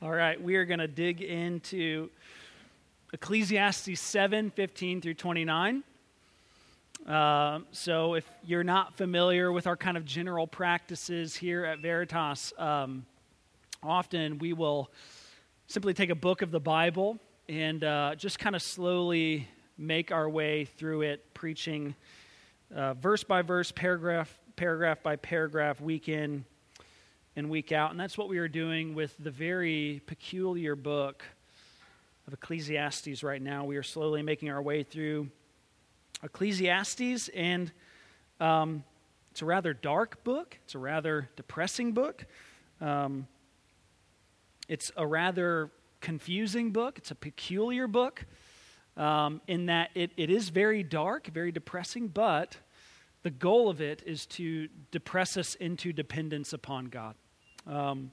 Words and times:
All 0.00 0.12
right, 0.12 0.40
we 0.40 0.54
are 0.54 0.64
going 0.64 0.78
to 0.78 0.86
dig 0.86 1.22
into 1.22 2.08
Ecclesiastes 3.12 4.00
7 4.00 4.52
15 4.52 5.00
through 5.00 5.14
29. 5.14 5.82
Uh, 7.04 7.58
so, 7.72 8.14
if 8.14 8.24
you're 8.44 8.62
not 8.62 8.96
familiar 8.96 9.50
with 9.50 9.66
our 9.66 9.76
kind 9.76 9.96
of 9.96 10.04
general 10.04 10.46
practices 10.46 11.34
here 11.34 11.64
at 11.64 11.80
Veritas, 11.80 12.52
um, 12.58 13.06
often 13.82 14.38
we 14.38 14.52
will 14.52 14.88
simply 15.66 15.94
take 15.94 16.10
a 16.10 16.14
book 16.14 16.42
of 16.42 16.52
the 16.52 16.60
Bible 16.60 17.18
and 17.48 17.82
uh, 17.82 18.14
just 18.14 18.38
kind 18.38 18.54
of 18.54 18.62
slowly 18.62 19.48
make 19.78 20.12
our 20.12 20.30
way 20.30 20.64
through 20.64 21.02
it, 21.02 21.34
preaching 21.34 21.96
uh, 22.72 22.94
verse 22.94 23.24
by 23.24 23.42
verse, 23.42 23.72
paragraph, 23.72 24.32
paragraph 24.54 25.02
by 25.02 25.16
paragraph, 25.16 25.80
week 25.80 26.08
in, 26.08 26.44
and 27.38 27.48
week 27.48 27.70
out. 27.70 27.92
And 27.92 28.00
that's 28.00 28.18
what 28.18 28.28
we 28.28 28.38
are 28.38 28.48
doing 28.48 28.96
with 28.96 29.14
the 29.20 29.30
very 29.30 30.02
peculiar 30.06 30.74
book 30.74 31.22
of 32.26 32.32
Ecclesiastes 32.32 33.22
right 33.22 33.40
now. 33.40 33.64
We 33.64 33.76
are 33.76 33.82
slowly 33.84 34.22
making 34.22 34.50
our 34.50 34.60
way 34.60 34.82
through 34.82 35.28
Ecclesiastes, 36.24 37.28
and 37.28 37.70
um, 38.40 38.82
it's 39.30 39.40
a 39.40 39.44
rather 39.44 39.72
dark 39.72 40.24
book, 40.24 40.58
it's 40.64 40.74
a 40.74 40.80
rather 40.80 41.30
depressing 41.36 41.92
book. 41.92 42.26
Um, 42.80 43.28
it's 44.66 44.90
a 44.96 45.06
rather 45.06 45.70
confusing 46.00 46.72
book, 46.72 46.98
it's 46.98 47.12
a 47.12 47.14
peculiar 47.14 47.86
book. 47.86 48.24
Um, 48.96 49.42
in 49.46 49.66
that 49.66 49.90
it, 49.94 50.10
it 50.16 50.28
is 50.28 50.48
very 50.48 50.82
dark, 50.82 51.28
very 51.28 51.52
depressing, 51.52 52.08
but 52.08 52.56
the 53.22 53.30
goal 53.30 53.68
of 53.68 53.80
it 53.80 54.02
is 54.04 54.26
to 54.26 54.66
depress 54.90 55.36
us 55.36 55.54
into 55.54 55.92
dependence 55.92 56.52
upon 56.52 56.86
God. 56.86 57.14
Um, 57.68 58.12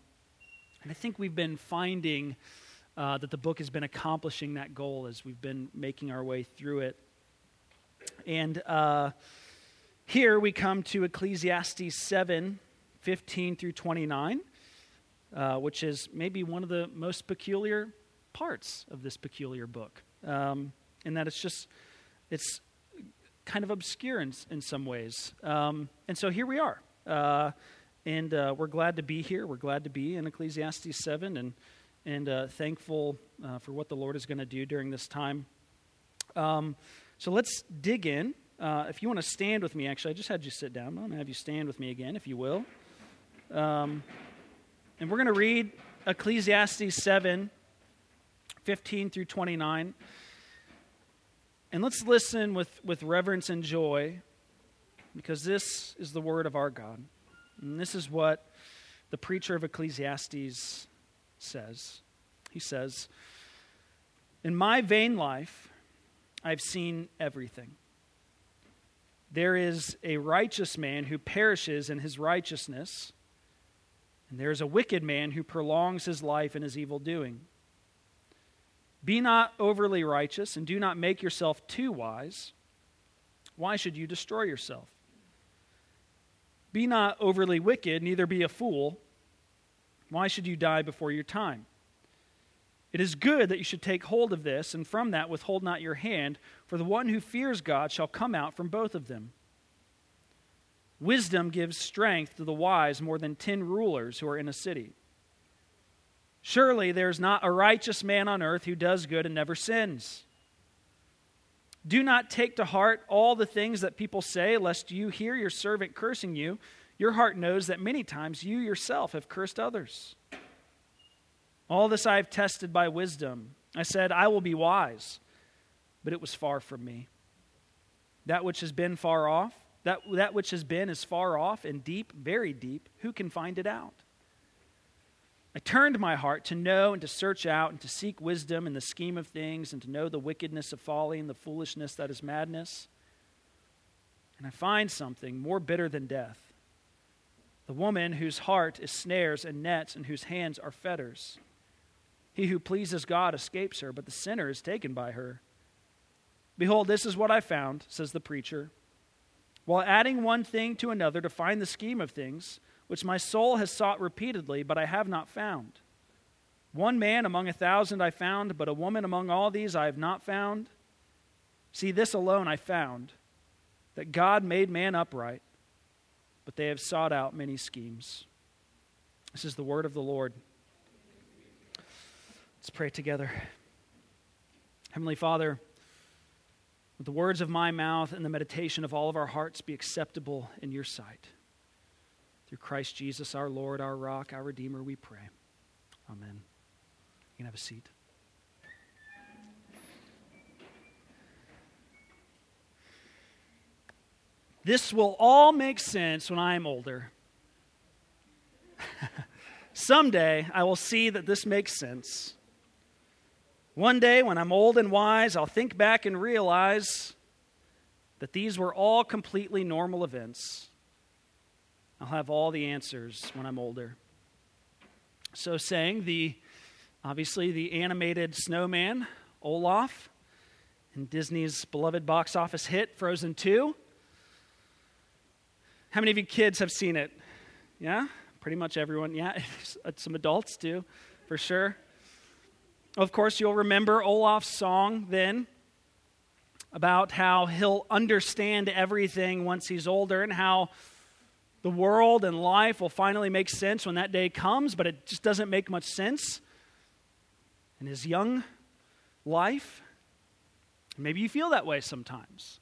and 0.83 0.91
I 0.91 0.93
think 0.93 1.17
we've 1.17 1.33
been 1.33 1.55
finding 1.55 2.35
uh, 2.97 3.17
that 3.19 3.31
the 3.31 3.37
book 3.37 3.59
has 3.59 3.69
been 3.69 3.83
accomplishing 3.83 4.55
that 4.55 4.75
goal 4.75 5.07
as 5.07 5.23
we've 5.23 5.39
been 5.39 5.69
making 5.73 6.11
our 6.11 6.23
way 6.23 6.43
through 6.43 6.79
it. 6.79 6.99
And 8.27 8.61
uh, 8.65 9.11
here 10.05 10.39
we 10.39 10.51
come 10.51 10.83
to 10.83 11.05
Ecclesiastes 11.05 11.95
7 11.97 12.59
15 12.99 13.55
through 13.55 13.71
29, 13.71 14.41
uh, 15.33 15.57
which 15.57 15.83
is 15.83 16.09
maybe 16.11 16.43
one 16.43 16.63
of 16.63 16.69
the 16.69 16.89
most 16.93 17.27
peculiar 17.27 17.93
parts 18.33 18.85
of 18.91 19.03
this 19.03 19.15
peculiar 19.15 19.67
book. 19.67 20.03
Um, 20.25 20.73
in 21.05 21.13
that 21.13 21.27
it's 21.27 21.39
just, 21.39 21.67
it's 22.29 22.59
kind 23.45 23.63
of 23.63 23.69
obscure 23.69 24.19
in, 24.19 24.33
in 24.49 24.59
some 24.59 24.85
ways. 24.85 25.33
Um, 25.43 25.87
and 26.07 26.17
so 26.17 26.29
here 26.29 26.45
we 26.45 26.59
are. 26.59 26.81
And 28.05 28.33
uh, 28.35 28.53
we're 28.55 28.67
glad 28.67 28.97
to 28.97 29.03
be 29.03 29.23
here. 29.23 29.47
We're 29.47 29.55
glad 29.55 29.85
to 29.85 29.89
be 29.89 30.15
in 30.15 30.27
Ecclesiastes 30.27 31.03
7 31.03 31.37
and, 31.37 31.53
and 32.05 32.29
uh, 32.29 32.47
thankful 32.47 33.17
uh, 33.43 33.57
for 33.57 33.71
what 33.71 33.89
the 33.89 33.95
Lord 33.95 34.15
is 34.15 34.27
going 34.27 34.37
to 34.37 34.45
do 34.45 34.63
during 34.65 34.91
this 34.91 35.07
time. 35.07 35.47
Um, 36.35 36.75
so 37.17 37.31
let's 37.31 37.63
dig 37.81 38.05
in. 38.05 38.35
Uh, 38.59 38.85
if 38.89 39.01
you 39.01 39.09
want 39.09 39.19
to 39.19 39.27
stand 39.27 39.63
with 39.63 39.73
me, 39.73 39.87
actually, 39.87 40.11
I 40.11 40.13
just 40.13 40.29
had 40.29 40.45
you 40.45 40.51
sit 40.51 40.71
down. 40.71 40.89
I'm 40.89 40.95
going 40.95 41.11
to 41.11 41.17
have 41.17 41.27
you 41.27 41.33
stand 41.33 41.67
with 41.67 41.79
me 41.79 41.89
again, 41.89 42.15
if 42.15 42.27
you 42.27 42.37
will. 42.37 42.63
Um, 43.51 44.03
and 44.99 45.09
we're 45.09 45.17
going 45.17 45.27
to 45.27 45.33
read 45.33 45.71
Ecclesiastes 46.05 47.03
7 47.03 47.49
15 48.65 49.11
through 49.11 49.25
29. 49.25 49.93
And 51.71 51.83
let's 51.83 52.03
listen 52.03 52.53
with, 52.53 52.83
with 52.83 53.03
reverence 53.03 53.49
and 53.49 53.63
joy 53.63 54.21
because 55.15 55.43
this 55.43 55.95
is 55.99 56.11
the 56.11 56.21
word 56.21 56.47
of 56.47 56.55
our 56.55 56.69
God. 56.71 57.03
And 57.61 57.79
this 57.79 57.95
is 57.95 58.09
what 58.09 58.51
the 59.09 59.17
preacher 59.17 59.55
of 59.55 59.63
Ecclesiastes 59.63 60.87
says. 61.39 62.01
He 62.51 62.59
says, 62.59 63.07
In 64.43 64.55
my 64.55 64.81
vain 64.81 65.15
life, 65.15 65.69
I've 66.43 66.61
seen 66.61 67.09
everything. 67.19 67.71
There 69.31 69.55
is 69.55 69.97
a 70.03 70.17
righteous 70.17 70.77
man 70.77 71.05
who 71.05 71.17
perishes 71.17 71.89
in 71.89 71.99
his 71.99 72.17
righteousness, 72.17 73.11
and 74.29 74.39
there 74.39 74.51
is 74.51 74.61
a 74.61 74.67
wicked 74.67 75.03
man 75.03 75.31
who 75.31 75.43
prolongs 75.43 76.05
his 76.05 76.23
life 76.23 76.55
in 76.55 76.61
his 76.61 76.77
evil 76.77 76.99
doing. 76.99 77.41
Be 79.03 79.21
not 79.21 79.53
overly 79.59 80.03
righteous, 80.03 80.55
and 80.55 80.65
do 80.65 80.79
not 80.79 80.97
make 80.97 81.21
yourself 81.21 81.65
too 81.67 81.91
wise. 81.91 82.53
Why 83.55 83.75
should 83.75 83.97
you 83.97 84.07
destroy 84.07 84.43
yourself? 84.43 84.87
Be 86.75 86.87
not 86.87 87.15
overly 87.21 87.61
wicked, 87.61 88.03
neither 88.03 88.27
be 88.27 88.43
a 88.43 88.49
fool. 88.49 88.99
Why 90.09 90.27
should 90.27 90.45
you 90.45 90.57
die 90.57 90.81
before 90.81 91.09
your 91.09 91.23
time? 91.23 91.67
It 92.91 92.99
is 92.99 93.15
good 93.15 93.47
that 93.47 93.57
you 93.57 93.63
should 93.63 93.81
take 93.81 94.03
hold 94.03 94.33
of 94.33 94.43
this, 94.43 94.73
and 94.73 94.85
from 94.85 95.11
that 95.11 95.29
withhold 95.29 95.63
not 95.63 95.79
your 95.79 95.93
hand, 95.93 96.37
for 96.67 96.77
the 96.77 96.83
one 96.83 97.07
who 97.07 97.21
fears 97.21 97.61
God 97.61 97.93
shall 97.93 98.09
come 98.09 98.35
out 98.35 98.57
from 98.57 98.67
both 98.67 98.93
of 98.93 99.07
them. 99.07 99.31
Wisdom 100.99 101.49
gives 101.49 101.77
strength 101.77 102.35
to 102.35 102.43
the 102.43 102.51
wise 102.51 103.01
more 103.01 103.17
than 103.17 103.37
ten 103.37 103.63
rulers 103.63 104.19
who 104.19 104.27
are 104.27 104.37
in 104.37 104.49
a 104.49 104.53
city. 104.53 104.91
Surely 106.41 106.91
there 106.91 107.09
is 107.09 107.21
not 107.21 107.45
a 107.45 107.51
righteous 107.51 108.03
man 108.03 108.27
on 108.27 108.41
earth 108.41 108.65
who 108.65 108.75
does 108.75 109.05
good 109.05 109.25
and 109.25 109.33
never 109.33 109.55
sins. 109.55 110.24
Do 111.87 112.01
not 112.01 112.29
take 112.29 112.55
to 112.55 112.65
heart 112.65 113.01
all 113.07 113.35
the 113.35 113.45
things 113.45 113.81
that 113.81 113.95
people 113.97 114.21
say, 114.21 114.57
lest 114.57 114.91
you 114.91 115.09
hear 115.09 115.35
your 115.35 115.49
servant 115.49 115.95
cursing 115.95 116.35
you. 116.35 116.57
Your 116.97 117.11
heart 117.11 117.37
knows 117.37 117.67
that 117.67 117.79
many 117.79 118.03
times 118.03 118.43
you 118.43 118.57
yourself 118.57 119.11
have 119.11 119.29
cursed 119.29 119.59
others. 119.59 120.15
All 121.69 121.87
this 121.87 122.05
I 122.05 122.15
have 122.15 122.29
tested 122.29 122.71
by 122.71 122.87
wisdom. 122.87 123.55
I 123.75 123.83
said, 123.83 124.11
I 124.11 124.27
will 124.29 124.41
be 124.41 124.53
wise, 124.53 125.19
but 126.03 126.13
it 126.13 126.21
was 126.21 126.33
far 126.33 126.59
from 126.59 126.85
me. 126.85 127.07
That 128.25 128.43
which 128.43 128.61
has 128.61 128.71
been 128.71 128.95
far 128.95 129.27
off, 129.27 129.53
that, 129.83 129.99
that 130.13 130.33
which 130.33 130.51
has 130.51 130.63
been 130.63 130.89
is 130.89 131.03
far 131.03 131.37
off 131.37 131.65
and 131.65 131.83
deep, 131.83 132.13
very 132.13 132.53
deep. 132.53 132.89
Who 132.99 133.13
can 133.13 133.29
find 133.29 133.59
it 133.59 133.67
out? 133.67 133.93
I 135.55 135.59
turned 135.59 135.97
my 135.99 136.15
heart 136.17 136.43
to 136.45 136.55
know 136.55 136.91
and 136.91 137.01
to 137.01 137.07
search 137.07 137.45
out 137.45 137.71
and 137.71 137.79
to 137.79 137.87
seek 137.87 138.19
wisdom 138.19 138.67
in 138.67 138.73
the 138.73 138.81
scheme 138.81 139.17
of 139.17 139.27
things 139.27 139.71
and 139.71 139.81
to 139.83 139.89
know 139.89 140.09
the 140.09 140.19
wickedness 140.19 140.73
of 140.73 140.81
folly 140.81 141.17
and 141.17 141.29
the 141.29 141.33
foolishness 141.33 141.95
that 141.95 142.11
is 142.11 142.21
madness. 142.21 142.89
And 144.37 144.45
I 144.45 144.49
find 144.49 144.91
something 144.91 145.39
more 145.39 145.61
bitter 145.61 145.87
than 145.87 146.07
death 146.07 146.39
the 147.67 147.73
woman 147.73 148.13
whose 148.13 148.39
heart 148.39 148.79
is 148.79 148.91
snares 148.91 149.43
and 149.43 149.63
nets 149.63 149.95
and 149.95 150.05
whose 150.05 150.25
hands 150.25 150.59
are 150.59 150.71
fetters. 150.71 151.39
He 152.33 152.47
who 152.47 152.59
pleases 152.59 153.05
God 153.05 153.33
escapes 153.33 153.79
her, 153.79 153.91
but 153.91 154.05
the 154.05 154.11
sinner 154.11 154.49
is 154.49 154.61
taken 154.61 154.93
by 154.93 155.11
her. 155.11 155.41
Behold, 156.57 156.87
this 156.87 157.05
is 157.05 157.17
what 157.17 157.31
I 157.31 157.39
found, 157.39 157.85
says 157.87 158.11
the 158.11 158.19
preacher. 158.19 158.71
While 159.65 159.81
adding 159.81 160.21
one 160.21 160.43
thing 160.43 160.75
to 160.77 160.91
another 160.91 161.21
to 161.21 161.29
find 161.29 161.59
the 161.59 161.65
scheme 161.65 162.01
of 162.01 162.11
things, 162.11 162.59
which 162.87 163.03
my 163.03 163.17
soul 163.17 163.57
has 163.57 163.71
sought 163.71 163.99
repeatedly, 163.99 164.63
but 164.63 164.77
I 164.77 164.85
have 164.85 165.07
not 165.07 165.29
found. 165.29 165.79
One 166.71 166.99
man 166.99 167.25
among 167.25 167.47
a 167.47 167.53
thousand 167.53 168.01
I 168.01 168.09
found, 168.11 168.57
but 168.57 168.67
a 168.67 168.73
woman 168.73 169.05
among 169.05 169.29
all 169.29 169.49
these 169.49 169.75
I 169.75 169.85
have 169.85 169.97
not 169.97 170.23
found. 170.23 170.69
See, 171.71 171.91
this 171.91 172.13
alone 172.13 172.47
I 172.47 172.57
found 172.57 173.13
that 173.95 174.11
God 174.11 174.43
made 174.43 174.69
man 174.69 174.93
upright, 174.93 175.41
but 176.43 176.55
they 176.55 176.67
have 176.67 176.79
sought 176.79 177.11
out 177.11 177.33
many 177.33 177.57
schemes. 177.57 178.25
This 179.31 179.45
is 179.45 179.55
the 179.55 179.63
word 179.63 179.85
of 179.85 179.93
the 179.93 180.01
Lord. 180.01 180.33
Let's 182.57 182.69
pray 182.69 182.89
together. 182.89 183.31
Heavenly 184.91 185.15
Father, 185.15 185.59
with 186.97 187.05
the 187.05 187.11
words 187.11 187.41
of 187.41 187.49
my 187.49 187.71
mouth 187.71 188.13
and 188.13 188.23
the 188.23 188.29
meditation 188.29 188.85
of 188.85 188.93
all 188.93 189.09
of 189.09 189.15
our 189.15 189.27
hearts 189.27 189.61
be 189.61 189.73
acceptable 189.73 190.49
in 190.61 190.71
your 190.71 190.85
sight. 190.85 191.27
Through 192.55 192.61
Christ 192.61 192.95
Jesus, 192.95 193.35
our 193.35 193.49
Lord, 193.49 193.81
our 193.81 193.97
rock, 193.97 194.31
our 194.31 194.41
Redeemer, 194.41 194.81
we 194.81 194.95
pray. 194.95 195.27
Amen. 196.09 196.39
You 196.39 197.35
can 197.35 197.45
have 197.47 197.53
a 197.53 197.57
seat. 197.57 197.89
This 204.63 204.93
will 204.93 205.17
all 205.19 205.51
make 205.51 205.79
sense 205.79 206.29
when 206.29 206.39
I 206.39 206.55
am 206.55 206.65
older. 206.65 207.11
Someday 209.73 210.47
I 210.53 210.63
will 210.63 210.77
see 210.77 211.09
that 211.09 211.25
this 211.25 211.45
makes 211.45 211.77
sense. 211.77 212.35
One 213.73 213.99
day, 213.99 214.23
when 214.23 214.37
I'm 214.37 214.53
old 214.53 214.77
and 214.77 214.91
wise, 214.91 215.35
I'll 215.35 215.45
think 215.45 215.75
back 215.75 216.05
and 216.05 216.21
realize 216.21 217.15
that 218.19 218.31
these 218.31 218.57
were 218.57 218.73
all 218.73 219.03
completely 219.03 219.65
normal 219.65 220.05
events 220.05 220.69
I'll 221.99 222.07
have 222.07 222.29
all 222.29 222.51
the 222.51 222.65
answers 222.65 223.31
when 223.33 223.45
I'm 223.45 223.57
older. 223.57 223.95
So, 225.33 225.57
saying 225.57 226.05
the 226.05 226.35
obviously 227.03 227.51
the 227.51 227.81
animated 227.81 228.35
snowman, 228.35 229.07
Olaf, 229.41 230.09
in 230.95 231.05
Disney's 231.05 231.65
beloved 231.65 232.05
box 232.05 232.35
office 232.35 232.65
hit, 232.65 232.97
Frozen 232.97 233.35
2. 233.35 233.75
How 235.89 236.01
many 236.01 236.11
of 236.11 236.17
you 236.17 236.25
kids 236.25 236.59
have 236.59 236.71
seen 236.71 236.95
it? 236.95 237.11
Yeah? 237.79 238.07
Pretty 238.41 238.55
much 238.55 238.75
everyone. 238.75 239.13
Yeah, 239.13 239.37
some 239.95 240.15
adults 240.15 240.57
do. 240.57 240.83
for 241.27 241.37
sure. 241.37 241.77
Of 242.97 243.11
course, 243.11 243.39
you'll 243.39 243.55
remember 243.55 244.01
Olaf's 244.01 244.47
song 244.57 245.07
then 245.09 245.47
about 246.71 247.11
how 247.11 247.45
he'll 247.45 247.85
understand 247.89 248.69
everything 248.69 249.45
once 249.45 249.67
he's 249.67 249.87
older 249.87 250.23
and 250.23 250.31
how 250.31 250.69
the 251.65 251.71
world 251.71 252.23
and 252.23 252.39
life 252.39 252.79
will 252.79 252.89
finally 252.89 253.27
make 253.27 253.49
sense 253.49 253.87
when 253.87 253.95
that 253.95 254.11
day 254.11 254.29
comes, 254.29 254.75
but 254.75 254.85
it 254.85 255.07
just 255.07 255.23
doesn't 255.23 255.49
make 255.49 255.67
much 255.67 255.83
sense 255.83 256.39
in 257.81 257.87
his 257.87 258.05
young 258.05 258.43
life. 259.25 259.81
Maybe 260.95 261.21
you 261.21 261.27
feel 261.27 261.49
that 261.49 261.65
way 261.65 261.81
sometimes. 261.81 262.59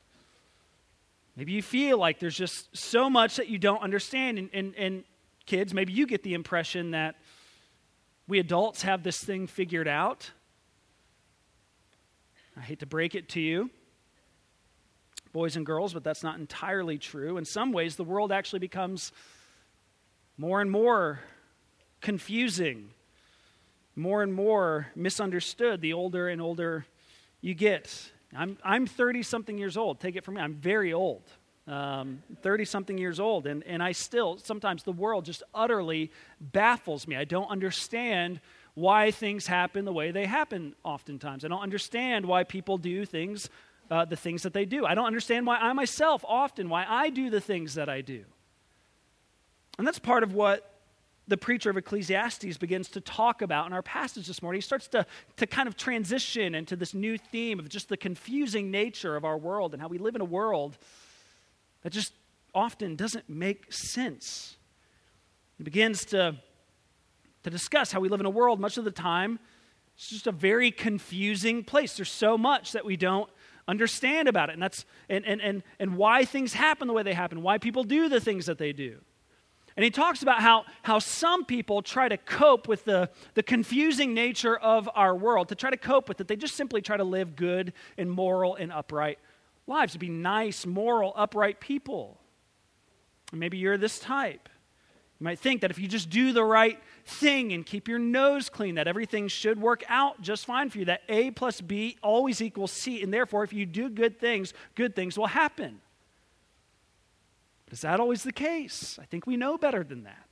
Maybe 1.36 1.52
you 1.52 1.62
feel 1.62 1.98
like 1.98 2.20
there's 2.20 2.38
just 2.38 2.70
so 2.78 3.10
much 3.10 3.36
that 3.36 3.50
you 3.50 3.58
don't 3.58 3.82
understand. 3.82 4.40
And, 4.40 4.50
and, 4.54 4.74
and 4.78 5.04
kids, 5.46 5.74
maybe 5.74 5.92
you 5.92 6.08
get 6.08 6.24
the 6.24 6.34
impression 6.34 6.92
that 6.92 7.16
we 8.26 8.40
adults 8.40 8.84
have 8.84 9.04
this 9.04 9.22
thing 9.22 9.48
figured 9.48 9.90
out. 9.90 10.32
I 12.56 12.62
hate 12.62 12.80
to 12.80 12.86
break 12.86 13.16
it 13.16 13.28
to 13.32 13.42
you, 13.42 13.70
boys 15.34 15.56
and 15.56 15.66
girls, 15.66 15.94
but 15.94 16.04
that's 16.04 16.24
not 16.24 16.40
entirely 16.40 16.98
true. 16.98 17.38
In 17.38 17.44
some 17.44 17.72
ways, 17.72 17.96
the 17.96 18.04
world 18.04 18.32
actually 18.32 18.60
becomes 18.60 19.12
more 20.38 20.62
and 20.62 20.72
more 20.72 21.20
confusing, 22.02 22.92
more 23.96 24.24
and 24.24 24.34
more 24.34 24.88
misunderstood 24.96 25.82
the 25.82 25.94
older 25.94 26.30
and 26.30 26.42
older 26.42 26.86
you 27.42 27.54
get. 27.54 28.12
I'm, 28.36 28.58
I'm 28.64 28.86
30 28.86 29.24
something 29.24 29.58
years 29.58 29.76
old. 29.76 30.00
Take 30.00 30.16
it 30.16 30.24
from 30.24 30.36
me. 30.36 30.42
I'm 30.42 30.54
very 30.54 30.94
old. 30.94 31.24
30 31.66 31.74
um, 31.74 32.66
something 32.66 32.98
years 32.98 33.20
old. 33.20 33.48
And, 33.48 33.64
and 33.64 33.82
I 33.82 33.94
still, 33.94 34.38
sometimes 34.38 34.84
the 34.84 34.92
world 34.92 35.26
just 35.26 35.44
utterly 35.54 36.12
baffles 36.40 37.08
me. 37.08 37.16
I 37.16 37.26
don't 37.26 37.50
understand 37.50 38.42
why 38.76 39.12
things 39.12 39.48
happen 39.48 39.86
the 39.86 39.94
way 39.94 40.12
they 40.12 40.26
happen 40.26 40.76
oftentimes. 40.84 41.46
I 41.46 41.48
don't 41.48 41.62
understand 41.62 42.26
why 42.26 42.44
people 42.44 42.78
do 42.78 43.06
things, 43.06 43.50
uh, 43.90 44.06
the 44.06 44.16
things 44.16 44.44
that 44.44 44.54
they 44.54 44.66
do. 44.66 44.86
I 44.86 44.96
don't 44.96 45.06
understand 45.06 45.46
why 45.46 45.58
I 45.58 45.74
myself 45.74 46.24
often, 46.28 46.70
why 46.70 46.86
I 46.88 47.10
do 47.10 47.30
the 47.30 47.42
things 47.42 47.76
that 47.76 47.90
I 47.90 48.02
do. 48.02 48.24
And 49.78 49.88
that's 49.88 50.00
part 50.00 50.24
of 50.24 50.34
what 50.34 50.70
the 51.28 51.38
preacher 51.38 51.70
of 51.70 51.78
Ecclesiastes 51.78 52.58
begins 52.58 52.90
to 52.90 53.02
talk 53.02 53.42
about 53.42 53.66
in 53.66 53.74
our 53.74 53.82
passage 53.82 54.28
this 54.28 54.42
morning. 54.42 54.58
He 54.58 54.62
starts 54.64 54.88
to, 54.90 55.06
to 55.38 55.48
kind 55.48 55.68
of 55.68 55.78
transition 55.78 56.54
into 56.54 56.76
this 56.76 56.94
new 56.94 57.18
theme 57.18 57.60
of 57.60 57.70
just 57.70 57.90
the 57.90 57.98
confusing 57.98 58.72
nature 58.72 59.16
of 59.16 59.24
our 59.24 59.38
world 59.38 59.74
and 59.74 59.82
how 59.82 59.88
we 59.88 59.98
live 59.98 60.16
in 60.16 60.22
a 60.22 60.26
world 60.26 60.78
that 61.84 61.92
just 61.92 62.14
often 62.54 62.96
doesn't 62.96 63.30
make 63.30 63.72
sense. 63.72 64.58
He 65.58 65.64
begins 65.64 66.06
to, 66.06 66.36
to 67.44 67.50
discuss 67.50 67.92
how 67.92 68.00
we 68.00 68.10
live 68.10 68.20
in 68.20 68.26
a 68.26 68.32
world 68.32 68.60
much 68.60 68.78
of 68.78 68.84
the 68.84 68.92
time. 68.92 69.40
It's 69.96 70.10
just 70.10 70.28
a 70.28 70.32
very 70.32 70.72
confusing 70.72 71.64
place. 71.64 71.96
There's 71.96 72.12
so 72.12 72.38
much 72.38 72.74
that 72.74 72.84
we 72.84 72.98
don't 72.98 73.30
understand 73.68 74.28
about 74.28 74.50
it. 74.50 74.54
And 74.54 74.62
that's 74.62 74.86
and, 75.10 75.26
and, 75.26 75.42
and, 75.42 75.64
and 75.80 75.98
why 75.98 76.26
things 76.26 76.54
happen 76.54 76.88
the 76.88 76.94
way 76.94 77.04
they 77.04 77.14
happen, 77.14 77.42
why 77.42 77.58
people 77.58 77.84
do 77.84 78.10
the 78.10 78.20
things 78.20 78.46
that 78.46 78.58
they 78.58 78.74
do. 78.74 79.00
And 79.76 79.84
he 79.84 79.90
talks 79.90 80.22
about 80.22 80.42
how, 80.42 80.66
how 80.84 81.00
some 81.00 81.46
people 81.46 81.82
try 81.82 82.08
to 82.08 82.18
cope 82.18 82.68
with 82.68 82.86
the, 82.86 83.10
the 83.34 83.42
confusing 83.42 84.14
nature 84.14 84.56
of 84.56 84.88
our 84.94 85.16
world, 85.16 85.50
to 85.50 85.56
try 85.56 85.72
to 85.72 85.78
cope 85.78 86.08
with 86.08 86.22
it. 86.22 86.28
They 86.28 86.36
just 86.36 86.56
simply 86.56 86.82
try 86.82 86.98
to 86.98 87.04
live 87.04 87.36
good 87.36 87.74
and 87.98 88.12
moral 88.12 88.56
and 88.56 88.72
upright 88.72 89.18
lives, 89.66 89.94
to 89.94 90.00
be 90.00 90.10
nice, 90.10 90.66
moral, 90.66 91.14
upright 91.16 91.60
people. 91.60 92.20
And 93.32 93.40
maybe 93.40 93.58
you're 93.58 93.78
this 93.78 93.98
type. 93.98 94.48
You 95.24 95.30
might 95.30 95.40
think 95.40 95.62
that 95.62 95.72
if 95.72 95.80
you 95.80 95.88
just 95.88 96.10
do 96.10 96.34
the 96.34 96.44
right 96.44 96.78
thing 97.06 97.54
and 97.54 97.66
keep 97.66 97.88
your 97.88 97.98
nose 97.98 98.50
clean, 98.50 98.76
that 98.76 98.90
everything 98.90 99.30
should 99.30 99.58
work 99.58 99.82
out 99.88 100.22
just 100.22 100.46
fine 100.46 100.70
for 100.70 100.80
you, 100.80 100.84
that 100.84 101.04
A 101.08 101.32
plus 101.32 101.62
B 101.62 101.98
always 102.04 102.42
equals 102.42 102.74
C, 102.74 103.02
and 103.02 103.14
therefore, 103.14 103.46
if 103.46 103.54
you 103.54 103.66
do 103.66 103.88
good 103.88 104.20
things, 104.20 104.54
good 104.76 104.98
things 104.98 105.18
will 105.18 105.28
happen. 105.28 105.80
But 107.64 107.76
is 107.76 107.80
that 107.84 108.02
always 108.02 108.24
the 108.24 108.34
case? 108.34 109.00
I 109.02 109.06
think 109.06 109.26
we 109.26 109.38
know 109.38 109.58
better 109.58 109.82
than 109.86 110.04
that. 110.04 110.28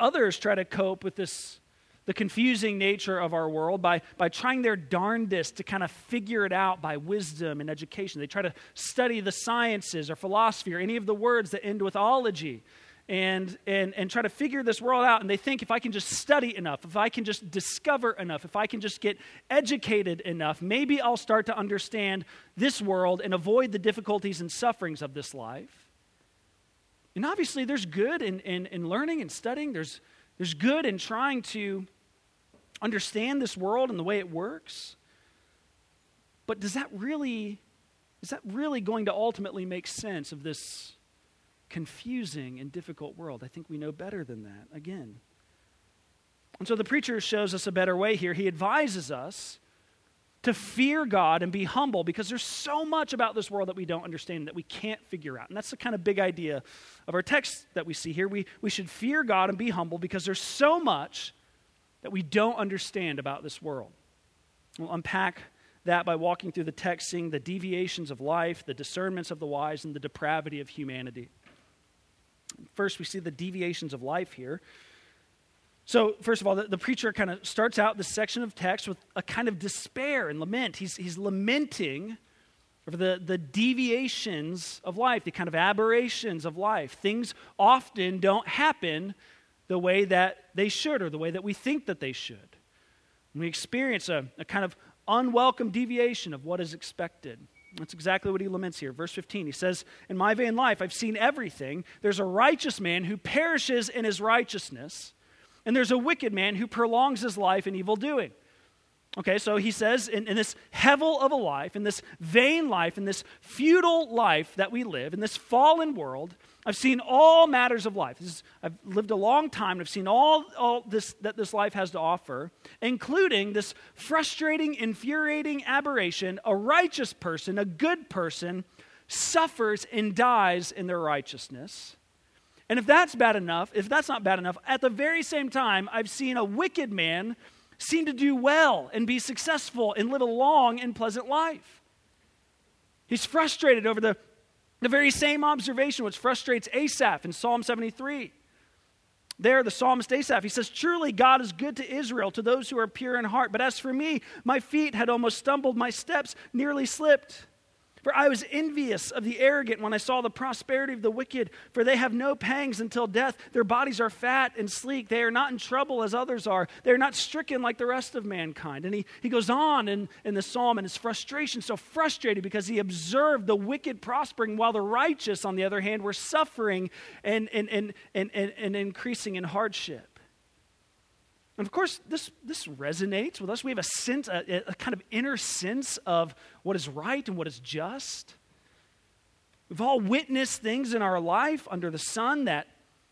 Others 0.00 0.38
try 0.38 0.54
to 0.54 0.64
cope 0.64 1.04
with 1.04 1.16
this, 1.16 1.60
the 2.06 2.14
confusing 2.14 2.78
nature 2.78 3.18
of 3.18 3.34
our 3.34 3.50
world 3.50 3.82
by, 3.82 4.00
by 4.16 4.30
trying 4.30 4.62
their 4.62 4.74
darndest 4.74 5.56
to 5.56 5.64
kind 5.64 5.82
of 5.82 5.90
figure 5.90 6.46
it 6.46 6.52
out 6.52 6.80
by 6.80 6.96
wisdom 6.96 7.60
and 7.60 7.68
education. 7.68 8.22
They 8.22 8.26
try 8.26 8.40
to 8.40 8.54
study 8.72 9.20
the 9.20 9.32
sciences 9.32 10.10
or 10.10 10.16
philosophy 10.16 10.74
or 10.74 10.78
any 10.78 10.96
of 10.96 11.04
the 11.04 11.14
words 11.14 11.50
that 11.50 11.62
end 11.62 11.82
with 11.82 11.94
ology 11.94 12.62
and, 13.08 13.56
and, 13.66 13.94
and 13.94 14.10
try 14.10 14.22
to 14.22 14.28
figure 14.28 14.62
this 14.62 14.82
world 14.82 15.04
out. 15.04 15.20
And 15.20 15.30
they 15.30 15.36
think 15.36 15.62
if 15.62 15.70
I 15.70 15.78
can 15.78 15.92
just 15.92 16.08
study 16.08 16.56
enough, 16.56 16.84
if 16.84 16.96
I 16.96 17.08
can 17.08 17.24
just 17.24 17.50
discover 17.50 18.12
enough, 18.12 18.44
if 18.44 18.56
I 18.56 18.66
can 18.66 18.80
just 18.80 19.00
get 19.00 19.18
educated 19.48 20.20
enough, 20.22 20.60
maybe 20.60 21.00
I'll 21.00 21.16
start 21.16 21.46
to 21.46 21.56
understand 21.56 22.24
this 22.56 22.82
world 22.82 23.20
and 23.22 23.32
avoid 23.32 23.72
the 23.72 23.78
difficulties 23.78 24.40
and 24.40 24.50
sufferings 24.50 25.02
of 25.02 25.14
this 25.14 25.34
life. 25.34 25.90
And 27.14 27.24
obviously, 27.24 27.64
there's 27.64 27.86
good 27.86 28.22
in, 28.22 28.40
in, 28.40 28.66
in 28.66 28.88
learning 28.88 29.22
and 29.22 29.30
studying, 29.30 29.72
there's, 29.72 30.00
there's 30.36 30.54
good 30.54 30.84
in 30.84 30.98
trying 30.98 31.42
to 31.42 31.86
understand 32.82 33.40
this 33.40 33.56
world 33.56 33.88
and 33.88 33.98
the 33.98 34.04
way 34.04 34.18
it 34.18 34.30
works. 34.30 34.96
But 36.46 36.60
does 36.60 36.74
that 36.74 36.88
really, 36.92 37.60
is 38.22 38.30
that 38.30 38.40
really 38.44 38.80
going 38.80 39.06
to 39.06 39.14
ultimately 39.14 39.64
make 39.64 39.86
sense 39.86 40.32
of 40.32 40.42
this 40.42 40.95
confusing 41.68 42.60
and 42.60 42.70
difficult 42.70 43.16
world. 43.16 43.42
I 43.44 43.48
think 43.48 43.68
we 43.68 43.78
know 43.78 43.92
better 43.92 44.24
than 44.24 44.44
that, 44.44 44.68
again. 44.72 45.16
And 46.58 46.66
so 46.66 46.74
the 46.74 46.84
preacher 46.84 47.20
shows 47.20 47.54
us 47.54 47.66
a 47.66 47.72
better 47.72 47.96
way 47.96 48.16
here. 48.16 48.32
He 48.32 48.46
advises 48.46 49.10
us 49.10 49.58
to 50.42 50.54
fear 50.54 51.04
God 51.04 51.42
and 51.42 51.50
be 51.50 51.64
humble 51.64 52.04
because 52.04 52.28
there's 52.28 52.44
so 52.44 52.84
much 52.84 53.12
about 53.12 53.34
this 53.34 53.50
world 53.50 53.68
that 53.68 53.76
we 53.76 53.84
don't 53.84 54.04
understand 54.04 54.46
that 54.46 54.54
we 54.54 54.62
can't 54.62 55.04
figure 55.06 55.38
out. 55.38 55.48
And 55.48 55.56
that's 55.56 55.70
the 55.70 55.76
kind 55.76 55.94
of 55.94 56.04
big 56.04 56.20
idea 56.20 56.62
of 57.08 57.14
our 57.14 57.22
text 57.22 57.66
that 57.74 57.84
we 57.84 57.92
see 57.92 58.12
here. 58.12 58.28
We, 58.28 58.46
we 58.60 58.70
should 58.70 58.88
fear 58.88 59.24
God 59.24 59.48
and 59.48 59.58
be 59.58 59.70
humble 59.70 59.98
because 59.98 60.24
there's 60.24 60.40
so 60.40 60.78
much 60.78 61.34
that 62.02 62.12
we 62.12 62.22
don't 62.22 62.56
understand 62.56 63.18
about 63.18 63.42
this 63.42 63.60
world. 63.60 63.90
We'll 64.78 64.92
unpack 64.92 65.42
that 65.84 66.04
by 66.04 66.14
walking 66.14 66.52
through 66.52 66.64
the 66.64 66.72
text, 66.72 67.08
seeing 67.08 67.30
the 67.30 67.40
deviations 67.40 68.10
of 68.10 68.20
life, 68.20 68.64
the 68.64 68.74
discernments 68.74 69.30
of 69.30 69.40
the 69.40 69.46
wise, 69.46 69.84
and 69.84 69.94
the 69.94 70.00
depravity 70.00 70.60
of 70.60 70.68
humanity. 70.68 71.28
First, 72.74 72.98
we 72.98 73.04
see 73.04 73.18
the 73.18 73.30
deviations 73.30 73.92
of 73.92 74.02
life 74.02 74.32
here. 74.32 74.60
So, 75.84 76.16
first 76.20 76.40
of 76.40 76.48
all, 76.48 76.56
the, 76.56 76.64
the 76.64 76.78
preacher 76.78 77.12
kind 77.12 77.30
of 77.30 77.46
starts 77.46 77.78
out 77.78 77.96
this 77.96 78.08
section 78.08 78.42
of 78.42 78.54
text 78.54 78.88
with 78.88 78.98
a 79.14 79.22
kind 79.22 79.46
of 79.46 79.58
despair 79.58 80.28
and 80.28 80.40
lament. 80.40 80.76
He's, 80.76 80.96
he's 80.96 81.16
lamenting 81.16 82.18
over 82.88 82.96
the, 82.96 83.20
the 83.24 83.38
deviations 83.38 84.80
of 84.84 84.96
life, 84.96 85.24
the 85.24 85.30
kind 85.30 85.48
of 85.48 85.54
aberrations 85.54 86.44
of 86.44 86.56
life. 86.56 86.92
Things 86.92 87.34
often 87.58 88.18
don't 88.18 88.46
happen 88.46 89.14
the 89.68 89.78
way 89.78 90.04
that 90.04 90.38
they 90.54 90.68
should 90.68 91.02
or 91.02 91.10
the 91.10 91.18
way 91.18 91.30
that 91.30 91.42
we 91.42 91.52
think 91.52 91.86
that 91.86 92.00
they 92.00 92.12
should. 92.12 92.56
And 93.32 93.40
we 93.40 93.48
experience 93.48 94.08
a, 94.08 94.26
a 94.38 94.44
kind 94.44 94.64
of 94.64 94.76
unwelcome 95.08 95.70
deviation 95.70 96.32
of 96.34 96.44
what 96.44 96.60
is 96.60 96.74
expected. 96.74 97.46
That's 97.78 97.94
exactly 97.94 98.32
what 98.32 98.40
he 98.40 98.48
laments 98.48 98.78
here. 98.78 98.92
Verse 98.92 99.12
15, 99.12 99.46
he 99.46 99.52
says, 99.52 99.84
In 100.08 100.16
my 100.16 100.34
vain 100.34 100.56
life, 100.56 100.80
I've 100.80 100.92
seen 100.92 101.16
everything. 101.16 101.84
There's 102.02 102.18
a 102.18 102.24
righteous 102.24 102.80
man 102.80 103.04
who 103.04 103.16
perishes 103.16 103.88
in 103.88 104.04
his 104.04 104.20
righteousness, 104.20 105.12
and 105.64 105.76
there's 105.76 105.90
a 105.90 105.98
wicked 105.98 106.32
man 106.32 106.56
who 106.56 106.66
prolongs 106.66 107.20
his 107.20 107.36
life 107.36 107.66
in 107.66 107.74
evil 107.74 107.96
doing. 107.96 108.32
Okay, 109.18 109.38
so 109.38 109.56
he 109.56 109.70
says, 109.70 110.08
in, 110.08 110.28
in, 110.28 110.36
this 110.36 110.54
hevel 110.74 111.20
of 111.20 111.32
a 111.32 111.36
life, 111.36 111.74
in 111.74 111.84
this 111.84 112.02
vain 112.20 112.68
life, 112.68 112.98
in 112.98 113.06
this 113.06 113.24
futile 113.40 114.14
life 114.14 114.54
that 114.56 114.70
we 114.70 114.84
live, 114.84 115.14
in 115.14 115.20
this 115.20 115.38
fallen 115.38 115.94
world, 115.94 116.34
I've 116.66 116.76
seen 116.76 116.98
all 116.98 117.46
matters 117.46 117.86
of 117.86 117.94
life. 117.94 118.20
Is, 118.20 118.42
I've 118.60 118.74
lived 118.84 119.12
a 119.12 119.16
long 119.16 119.50
time, 119.50 119.72
and 119.72 119.82
I've 119.82 119.88
seen 119.88 120.08
all, 120.08 120.44
all 120.58 120.82
this 120.86 121.14
that 121.20 121.36
this 121.36 121.54
life 121.54 121.74
has 121.74 121.92
to 121.92 122.00
offer, 122.00 122.50
including 122.82 123.52
this 123.52 123.72
frustrating, 123.94 124.74
infuriating 124.74 125.62
aberration. 125.64 126.40
A 126.44 126.56
righteous 126.56 127.12
person, 127.12 127.56
a 127.56 127.64
good 127.64 128.10
person, 128.10 128.64
suffers 129.06 129.86
and 129.92 130.14
dies 130.14 130.72
in 130.72 130.88
their 130.88 130.98
righteousness. 130.98 131.94
And 132.68 132.80
if 132.80 132.86
that's 132.86 133.14
bad 133.14 133.36
enough, 133.36 133.70
if 133.72 133.88
that's 133.88 134.08
not 134.08 134.24
bad 134.24 134.40
enough, 134.40 134.58
at 134.66 134.80
the 134.80 134.90
very 134.90 135.22
same 135.22 135.50
time, 135.50 135.88
I've 135.92 136.10
seen 136.10 136.36
a 136.36 136.44
wicked 136.44 136.92
man 136.92 137.36
seem 137.78 138.06
to 138.06 138.12
do 138.12 138.34
well 138.34 138.90
and 138.92 139.06
be 139.06 139.20
successful 139.20 139.94
and 139.96 140.10
live 140.10 140.22
a 140.22 140.24
long 140.24 140.80
and 140.80 140.96
pleasant 140.96 141.28
life. 141.28 141.80
He's 143.06 143.24
frustrated 143.24 143.86
over 143.86 144.00
the, 144.00 144.16
the 144.86 144.90
very 144.90 145.10
same 145.10 145.42
observation 145.42 146.04
which 146.04 146.16
frustrates 146.16 146.68
Asaph 146.72 147.24
in 147.24 147.32
Psalm 147.32 147.64
73. 147.64 148.32
There, 149.36 149.64
the 149.64 149.70
psalmist 149.72 150.12
Asaph, 150.12 150.44
he 150.44 150.48
says, 150.48 150.68
Truly 150.68 151.10
God 151.10 151.40
is 151.40 151.50
good 151.50 151.78
to 151.78 151.92
Israel, 151.92 152.30
to 152.30 152.40
those 152.40 152.70
who 152.70 152.78
are 152.78 152.86
pure 152.86 153.18
in 153.18 153.24
heart. 153.24 153.50
But 153.50 153.60
as 153.60 153.80
for 153.80 153.92
me, 153.92 154.22
my 154.44 154.60
feet 154.60 154.94
had 154.94 155.10
almost 155.10 155.38
stumbled, 155.38 155.76
my 155.76 155.90
steps 155.90 156.36
nearly 156.52 156.86
slipped. 156.86 157.48
For 158.06 158.14
I 158.14 158.28
was 158.28 158.44
envious 158.52 159.10
of 159.10 159.24
the 159.24 159.40
arrogant 159.40 159.80
when 159.80 159.92
I 159.92 159.96
saw 159.96 160.20
the 160.20 160.30
prosperity 160.30 160.92
of 160.92 161.02
the 161.02 161.10
wicked, 161.10 161.50
for 161.72 161.82
they 161.82 161.96
have 161.96 162.14
no 162.14 162.36
pangs 162.36 162.80
until 162.80 163.08
death. 163.08 163.36
Their 163.52 163.64
bodies 163.64 164.00
are 164.00 164.10
fat 164.10 164.52
and 164.56 164.70
sleek. 164.70 165.08
They 165.08 165.24
are 165.24 165.32
not 165.32 165.50
in 165.50 165.58
trouble 165.58 166.04
as 166.04 166.14
others 166.14 166.46
are. 166.46 166.68
They 166.84 166.92
are 166.92 166.98
not 166.98 167.16
stricken 167.16 167.62
like 167.62 167.78
the 167.78 167.86
rest 167.86 168.14
of 168.14 168.24
mankind. 168.24 168.84
And 168.84 168.94
he, 168.94 169.06
he 169.22 169.28
goes 169.28 169.50
on 169.50 169.88
in, 169.88 170.08
in 170.24 170.34
the 170.34 170.42
psalm, 170.42 170.78
and 170.78 170.84
his 170.84 170.96
frustration, 170.96 171.60
so 171.62 171.76
frustrated 171.76 172.44
because 172.44 172.68
he 172.68 172.78
observed 172.78 173.48
the 173.48 173.56
wicked 173.56 174.00
prospering 174.00 174.56
while 174.56 174.72
the 174.72 174.80
righteous, 174.80 175.44
on 175.44 175.56
the 175.56 175.64
other 175.64 175.80
hand, 175.80 176.02
were 176.02 176.12
suffering 176.12 176.90
and, 177.24 177.48
and, 177.52 177.68
and, 177.70 177.92
and, 178.14 178.30
and, 178.32 178.52
and 178.56 178.76
increasing 178.76 179.34
in 179.34 179.42
hardship. 179.42 180.15
And 181.58 181.66
of 181.66 181.72
course, 181.72 182.00
this, 182.08 182.30
this 182.44 182.66
resonates 182.66 183.40
with 183.40 183.48
us. 183.48 183.64
We 183.64 183.70
have 183.70 183.78
a 183.78 183.82
sense, 183.82 184.28
a, 184.28 184.62
a, 184.66 184.74
kind 184.74 184.92
of 184.92 185.02
inner 185.10 185.36
sense 185.38 185.96
of 185.98 186.34
what 186.62 186.76
is 186.76 186.88
right 186.88 187.26
and 187.26 187.36
what 187.36 187.46
is 187.46 187.60
just. 187.60 188.34
We've 189.70 189.80
all 189.80 189.98
witnessed 189.98 190.60
things 190.60 190.92
in 190.92 191.00
our 191.00 191.18
life 191.18 191.66
under 191.70 191.90
the 191.90 191.98
sun 191.98 192.44
that, 192.44 192.66